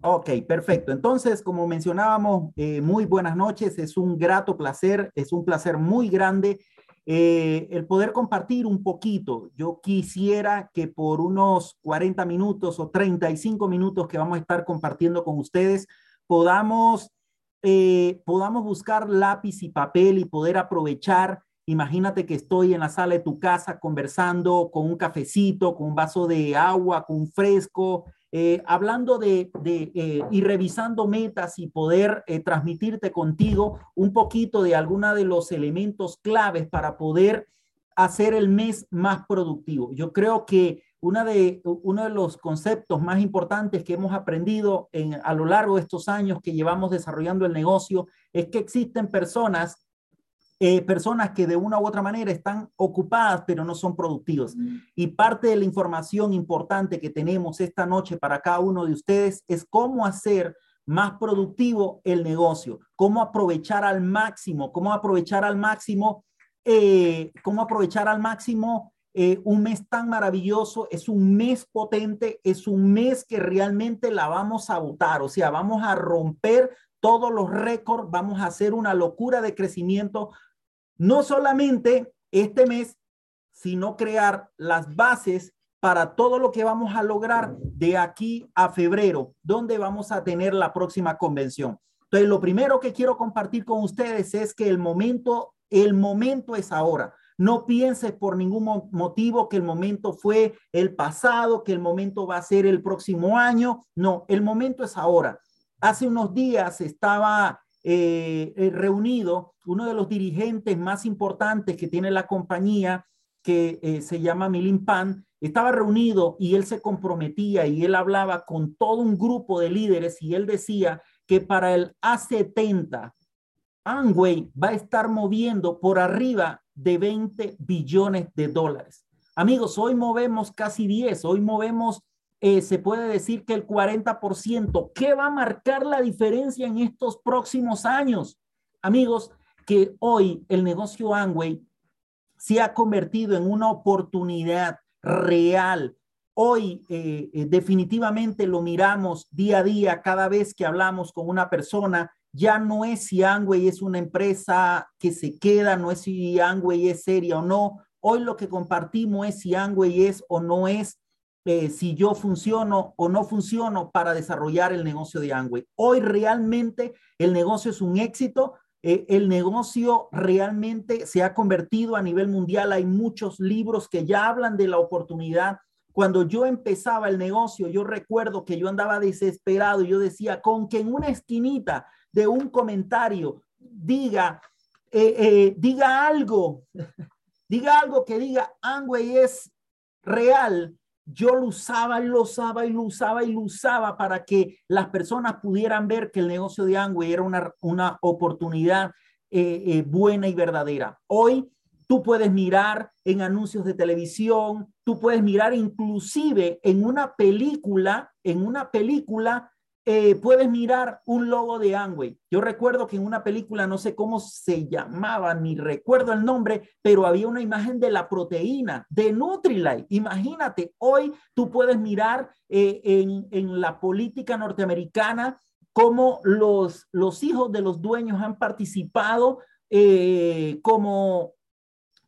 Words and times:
Ok, 0.00 0.30
perfecto. 0.46 0.92
Entonces, 0.92 1.42
como 1.42 1.66
mencionábamos, 1.66 2.52
eh, 2.54 2.80
muy 2.80 3.04
buenas 3.04 3.36
noches. 3.36 3.78
Es 3.78 3.96
un 3.96 4.16
grato 4.16 4.56
placer, 4.56 5.10
es 5.16 5.32
un 5.32 5.44
placer 5.44 5.76
muy 5.76 6.08
grande 6.08 6.60
eh, 7.04 7.66
el 7.72 7.84
poder 7.86 8.12
compartir 8.12 8.64
un 8.64 8.84
poquito. 8.84 9.50
Yo 9.56 9.80
quisiera 9.82 10.70
que 10.72 10.86
por 10.86 11.20
unos 11.20 11.78
40 11.82 12.24
minutos 12.26 12.78
o 12.78 12.90
35 12.90 13.66
minutos 13.66 14.06
que 14.06 14.18
vamos 14.18 14.36
a 14.36 14.40
estar 14.40 14.64
compartiendo 14.64 15.24
con 15.24 15.38
ustedes, 15.38 15.88
podamos, 16.28 17.10
eh, 17.62 18.22
podamos 18.24 18.62
buscar 18.62 19.08
lápiz 19.08 19.62
y 19.64 19.70
papel 19.70 20.18
y 20.18 20.26
poder 20.26 20.58
aprovechar. 20.58 21.40
Imagínate 21.66 22.24
que 22.24 22.34
estoy 22.34 22.72
en 22.72 22.80
la 22.80 22.88
sala 22.88 23.14
de 23.14 23.20
tu 23.20 23.40
casa 23.40 23.80
conversando 23.80 24.70
con 24.72 24.86
un 24.86 24.96
cafecito, 24.96 25.74
con 25.74 25.88
un 25.88 25.94
vaso 25.96 26.28
de 26.28 26.54
agua, 26.54 27.04
con 27.04 27.16
un 27.16 27.32
fresco, 27.32 28.04
eh, 28.30 28.62
hablando 28.66 29.18
de, 29.18 29.50
eh, 29.64 30.22
y 30.30 30.40
revisando 30.42 31.06
metas 31.06 31.58
y 31.58 31.68
poder 31.68 32.24
eh, 32.26 32.40
transmitirte 32.40 33.10
contigo 33.10 33.78
un 33.94 34.12
poquito 34.12 34.62
de 34.62 34.74
alguna 34.74 35.14
de 35.14 35.24
los 35.24 35.50
elementos 35.50 36.18
claves 36.18 36.68
para 36.68 36.98
poder 36.98 37.48
hacer 37.96 38.34
el 38.34 38.50
mes 38.50 38.86
más 38.90 39.26
productivo. 39.26 39.92
Yo 39.94 40.12
creo 40.12 40.44
que 40.44 40.82
una 41.00 41.24
de, 41.24 41.62
uno 41.64 42.04
de 42.04 42.10
los 42.10 42.36
conceptos 42.36 43.00
más 43.00 43.20
importantes 43.20 43.82
que 43.82 43.94
hemos 43.94 44.12
aprendido 44.12 44.90
en, 44.92 45.14
a 45.14 45.32
lo 45.32 45.46
largo 45.46 45.76
de 45.76 45.82
estos 45.82 46.08
años 46.08 46.40
que 46.42 46.52
llevamos 46.52 46.90
desarrollando 46.90 47.46
el 47.46 47.54
negocio 47.54 48.08
es 48.32 48.48
que 48.48 48.58
existen 48.58 49.08
personas 49.08 49.87
eh, 50.60 50.82
personas 50.82 51.30
que 51.30 51.46
de 51.46 51.56
una 51.56 51.78
u 51.78 51.86
otra 51.86 52.02
manera 52.02 52.32
están 52.32 52.68
ocupadas 52.76 53.44
pero 53.46 53.64
no 53.64 53.74
son 53.74 53.94
productivos. 53.94 54.56
Y 54.96 55.08
parte 55.08 55.48
de 55.48 55.56
la 55.56 55.64
información 55.64 56.32
importante 56.32 57.00
que 57.00 57.10
tenemos 57.10 57.60
esta 57.60 57.86
noche 57.86 58.16
para 58.16 58.40
cada 58.40 58.58
uno 58.58 58.84
de 58.84 58.92
ustedes 58.92 59.44
es 59.46 59.64
cómo 59.64 60.04
hacer 60.04 60.56
más 60.84 61.12
productivo 61.20 62.00
el 62.02 62.24
negocio, 62.24 62.80
cómo 62.96 63.20
aprovechar 63.20 63.84
al 63.84 64.00
máximo, 64.00 64.72
cómo 64.72 64.92
aprovechar 64.92 65.44
al 65.44 65.56
máximo, 65.56 66.24
eh, 66.64 67.30
cómo 67.44 67.62
aprovechar 67.62 68.08
al 68.08 68.20
máximo 68.20 68.92
eh, 69.14 69.40
un 69.44 69.62
mes 69.62 69.88
tan 69.88 70.08
maravilloso, 70.08 70.88
es 70.90 71.08
un 71.08 71.36
mes 71.36 71.66
potente, 71.70 72.40
es 72.42 72.66
un 72.66 72.92
mes 72.92 73.24
que 73.24 73.38
realmente 73.38 74.10
la 74.10 74.28
vamos 74.28 74.70
a 74.70 74.78
votar, 74.78 75.22
o 75.22 75.28
sea, 75.28 75.50
vamos 75.50 75.82
a 75.82 75.94
romper 75.94 76.70
todos 77.00 77.32
los 77.32 77.50
récords, 77.50 78.10
vamos 78.10 78.40
a 78.40 78.46
hacer 78.46 78.74
una 78.74 78.94
locura 78.94 79.40
de 79.40 79.54
crecimiento, 79.54 80.30
no 80.98 81.22
solamente 81.22 82.12
este 82.30 82.66
mes, 82.66 82.96
sino 83.52 83.96
crear 83.96 84.50
las 84.56 84.94
bases 84.94 85.54
para 85.80 86.16
todo 86.16 86.38
lo 86.38 86.50
que 86.50 86.64
vamos 86.64 86.94
a 86.94 87.02
lograr 87.02 87.56
de 87.58 87.96
aquí 87.96 88.50
a 88.54 88.68
febrero, 88.70 89.34
donde 89.42 89.78
vamos 89.78 90.10
a 90.10 90.24
tener 90.24 90.52
la 90.54 90.72
próxima 90.72 91.16
convención. 91.16 91.78
Entonces, 92.04 92.28
lo 92.28 92.40
primero 92.40 92.80
que 92.80 92.92
quiero 92.92 93.16
compartir 93.16 93.64
con 93.64 93.82
ustedes 93.82 94.34
es 94.34 94.54
que 94.54 94.68
el 94.68 94.78
momento, 94.78 95.54
el 95.70 95.94
momento 95.94 96.56
es 96.56 96.72
ahora. 96.72 97.14
No 97.36 97.66
pienses 97.66 98.12
por 98.12 98.36
ningún 98.36 98.88
motivo 98.90 99.48
que 99.48 99.56
el 99.56 99.62
momento 99.62 100.12
fue 100.12 100.54
el 100.72 100.96
pasado, 100.96 101.62
que 101.62 101.72
el 101.72 101.78
momento 101.78 102.26
va 102.26 102.38
a 102.38 102.42
ser 102.42 102.66
el 102.66 102.82
próximo 102.82 103.38
año. 103.38 103.80
No, 103.94 104.24
el 104.28 104.42
momento 104.42 104.82
es 104.82 104.96
ahora. 104.96 105.38
Hace 105.80 106.08
unos 106.08 106.34
días 106.34 106.80
estaba 106.80 107.60
eh, 107.90 108.52
eh, 108.54 108.68
reunido 108.68 109.54
uno 109.64 109.86
de 109.86 109.94
los 109.94 110.10
dirigentes 110.10 110.76
más 110.76 111.06
importantes 111.06 111.74
que 111.74 111.88
tiene 111.88 112.10
la 112.10 112.26
compañía, 112.26 113.06
que 113.42 113.78
eh, 113.82 114.02
se 114.02 114.20
llama 114.20 114.50
Milin 114.50 114.84
Pan, 114.84 115.24
estaba 115.40 115.72
reunido 115.72 116.36
y 116.38 116.54
él 116.54 116.66
se 116.66 116.82
comprometía 116.82 117.66
y 117.66 117.86
él 117.86 117.94
hablaba 117.94 118.44
con 118.44 118.74
todo 118.74 119.00
un 119.00 119.16
grupo 119.16 119.58
de 119.58 119.70
líderes 119.70 120.20
y 120.20 120.34
él 120.34 120.44
decía 120.44 121.00
que 121.26 121.40
para 121.40 121.74
el 121.74 121.96
A70, 122.02 123.14
Amway 123.84 124.52
va 124.62 124.68
a 124.68 124.74
estar 124.74 125.08
moviendo 125.08 125.80
por 125.80 125.98
arriba 125.98 126.60
de 126.74 126.98
20 126.98 127.56
billones 127.58 128.28
de 128.34 128.48
dólares. 128.48 129.06
Amigos, 129.34 129.78
hoy 129.78 129.94
movemos 129.94 130.52
casi 130.52 130.86
10, 130.86 131.24
hoy 131.24 131.40
movemos 131.40 132.02
eh, 132.40 132.62
se 132.62 132.78
puede 132.78 133.08
decir 133.08 133.44
que 133.44 133.54
el 133.54 133.66
40%. 133.66 134.92
¿Qué 134.94 135.14
va 135.14 135.26
a 135.26 135.30
marcar 135.30 135.84
la 135.84 136.00
diferencia 136.00 136.66
en 136.66 136.78
estos 136.78 137.18
próximos 137.18 137.84
años? 137.84 138.38
Amigos, 138.80 139.32
que 139.66 139.96
hoy 139.98 140.44
el 140.48 140.62
negocio 140.64 141.14
Amway 141.14 141.62
se 142.36 142.60
ha 142.60 142.72
convertido 142.72 143.36
en 143.36 143.50
una 143.50 143.70
oportunidad 143.70 144.78
real. 145.02 145.96
Hoy 146.34 146.84
eh, 146.88 147.28
eh, 147.32 147.46
definitivamente 147.46 148.46
lo 148.46 148.62
miramos 148.62 149.26
día 149.32 149.58
a 149.58 149.62
día 149.64 150.02
cada 150.02 150.28
vez 150.28 150.54
que 150.54 150.64
hablamos 150.64 151.12
con 151.12 151.28
una 151.28 151.50
persona. 151.50 152.12
Ya 152.32 152.60
no 152.60 152.84
es 152.84 153.06
si 153.06 153.24
Amway 153.24 153.66
es 153.66 153.82
una 153.82 153.98
empresa 153.98 154.88
que 154.98 155.10
se 155.10 155.36
queda, 155.38 155.76
no 155.76 155.90
es 155.90 156.02
si 156.02 156.38
Amway 156.38 156.88
es 156.88 157.02
seria 157.02 157.38
o 157.38 157.42
no. 157.42 157.78
Hoy 157.98 158.20
lo 158.20 158.36
que 158.36 158.48
compartimos 158.48 159.26
es 159.26 159.40
si 159.40 159.56
Amway 159.56 160.06
es 160.06 160.24
o 160.28 160.40
no 160.40 160.68
es 160.68 161.00
eh, 161.50 161.70
si 161.70 161.94
yo 161.94 162.14
funciono 162.14 162.92
o 162.98 163.08
no 163.08 163.24
funciono 163.24 163.90
para 163.90 164.12
desarrollar 164.12 164.74
el 164.74 164.84
negocio 164.84 165.18
de 165.18 165.32
Amway. 165.32 165.66
Hoy 165.76 166.00
realmente 166.00 166.92
el 167.16 167.32
negocio 167.32 167.70
es 167.70 167.80
un 167.80 167.96
éxito. 167.96 168.56
Eh, 168.82 169.06
el 169.08 169.30
negocio 169.30 170.10
realmente 170.12 171.06
se 171.06 171.22
ha 171.22 171.32
convertido 171.32 171.96
a 171.96 172.02
nivel 172.02 172.28
mundial. 172.28 172.70
Hay 172.70 172.84
muchos 172.84 173.40
libros 173.40 173.88
que 173.88 174.04
ya 174.04 174.28
hablan 174.28 174.58
de 174.58 174.68
la 174.68 174.76
oportunidad. 174.76 175.56
Cuando 175.90 176.28
yo 176.28 176.44
empezaba 176.44 177.08
el 177.08 177.16
negocio, 177.16 177.66
yo 177.68 177.82
recuerdo 177.82 178.44
que 178.44 178.58
yo 178.58 178.68
andaba 178.68 179.00
desesperado 179.00 179.80
yo 179.80 179.98
decía, 179.98 180.42
con 180.42 180.68
que 180.68 180.80
en 180.80 180.92
una 180.92 181.08
esquinita 181.08 181.86
de 182.12 182.28
un 182.28 182.50
comentario 182.50 183.42
diga, 183.58 184.42
eh, 184.90 185.54
diga 185.56 186.06
algo, 186.06 186.64
diga 187.48 187.80
algo 187.80 188.04
que 188.04 188.18
diga 188.18 188.52
Amway 188.60 189.16
es 189.16 189.50
real, 190.02 190.78
yo 191.10 191.34
lo 191.34 191.46
usaba 191.46 192.00
y 192.00 192.06
lo 192.06 192.22
usaba 192.22 192.66
y 192.66 192.72
lo 192.72 192.82
usaba 192.82 193.24
y 193.24 193.32
lo 193.32 193.40
usaba 193.40 193.96
para 193.96 194.24
que 194.24 194.58
las 194.68 194.88
personas 194.88 195.36
pudieran 195.36 195.88
ver 195.88 196.10
que 196.10 196.20
el 196.20 196.28
negocio 196.28 196.64
de 196.64 196.76
Angway 196.76 197.12
era 197.12 197.22
una, 197.22 197.52
una 197.62 197.98
oportunidad 198.02 198.90
eh, 199.30 199.62
eh, 199.66 199.82
buena 199.86 200.28
y 200.28 200.34
verdadera. 200.34 200.98
Hoy 201.06 201.50
tú 201.86 202.02
puedes 202.02 202.30
mirar 202.30 202.90
en 203.04 203.22
anuncios 203.22 203.64
de 203.64 203.74
televisión, 203.74 204.72
tú 204.84 205.00
puedes 205.00 205.22
mirar 205.22 205.54
inclusive 205.54 206.60
en 206.62 206.84
una 206.84 207.14
película, 207.14 208.12
en 208.22 208.46
una 208.46 208.70
película 208.70 209.50
eh, 209.90 210.16
puedes 210.16 210.50
mirar 210.50 211.00
un 211.06 211.30
logo 211.30 211.58
de 211.58 211.74
Amway. 211.74 212.20
Yo 212.30 212.42
recuerdo 212.42 212.86
que 212.86 212.96
en 212.96 213.06
una 213.06 213.24
película, 213.24 213.66
no 213.66 213.78
sé 213.78 213.94
cómo 213.94 214.20
se 214.20 214.68
llamaba, 214.68 215.32
ni 215.32 215.56
recuerdo 215.56 216.12
el 216.12 216.26
nombre, 216.26 216.68
pero 216.82 217.06
había 217.06 217.26
una 217.26 217.40
imagen 217.40 217.80
de 217.80 217.90
la 217.90 218.06
proteína 218.06 218.86
de 218.90 219.14
Nutrilite. 219.14 219.86
Imagínate, 219.88 220.74
hoy 220.76 221.14
tú 221.32 221.50
puedes 221.50 221.78
mirar 221.78 222.28
eh, 222.50 222.82
en, 223.30 223.60
la 223.62 223.80
política 223.80 224.36
norteamericana 224.36 225.40
cómo 225.72 226.20
los, 226.22 226.86
hijos 227.22 227.50
de 227.50 227.62
los 227.62 227.80
dueños 227.80 228.20
han 228.20 228.36
participado 228.36 229.38
eh, 229.70 230.60
como 230.60 231.32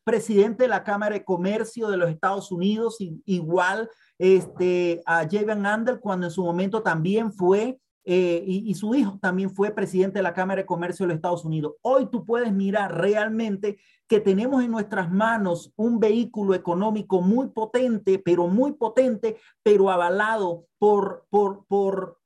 presidente 0.05 0.65
de 0.65 0.69
la 0.69 0.85
Cámara 0.85 1.15
de 1.15 1.25
Comercio 1.25 1.89
de 1.89 1.97
los 1.97 2.11
Estados 2.11 2.53
Unidos, 2.53 2.99
igual 3.25 3.89
este, 4.21 5.03
a 5.07 5.27
Javan 5.27 5.65
Andel 5.65 5.99
cuando 5.99 6.27
en 6.27 6.31
su 6.31 6.45
momento 6.45 6.83
también 6.83 7.33
fue, 7.33 7.81
eh, 8.05 8.45
y, 8.47 8.75
su 8.75 8.95
hijo 8.95 9.19
también 9.19 9.49
fue 9.49 9.71
presidente 9.71 10.19
de 10.19 10.23
la 10.23 10.35
Cámara 10.35 10.61
de 10.61 10.67
Comercio 10.67 11.05
de 11.05 11.09
los 11.09 11.17
Estados 11.17 11.47
Unidos. 11.47 11.77
Hoy 11.81 12.11
tú 12.11 12.27
puedes 12.27 12.53
mirar 12.53 13.01
realmente 13.01 13.79
que 14.07 14.21
tenemos 14.21 14.63
en 14.63 14.73
nuestras 14.73 15.11
manos 15.11 15.73
un 15.75 15.99
vehículo 16.01 16.53
económico 16.53 17.23
muy 17.23 17.49
potente, 17.49 18.19
pero 18.19 18.47
muy 18.47 18.73
potente, 18.73 19.39
pero 19.63 19.91
avalado 19.91 20.67
por, 20.79 21.27
por, 21.31 21.65
por 21.65 22.19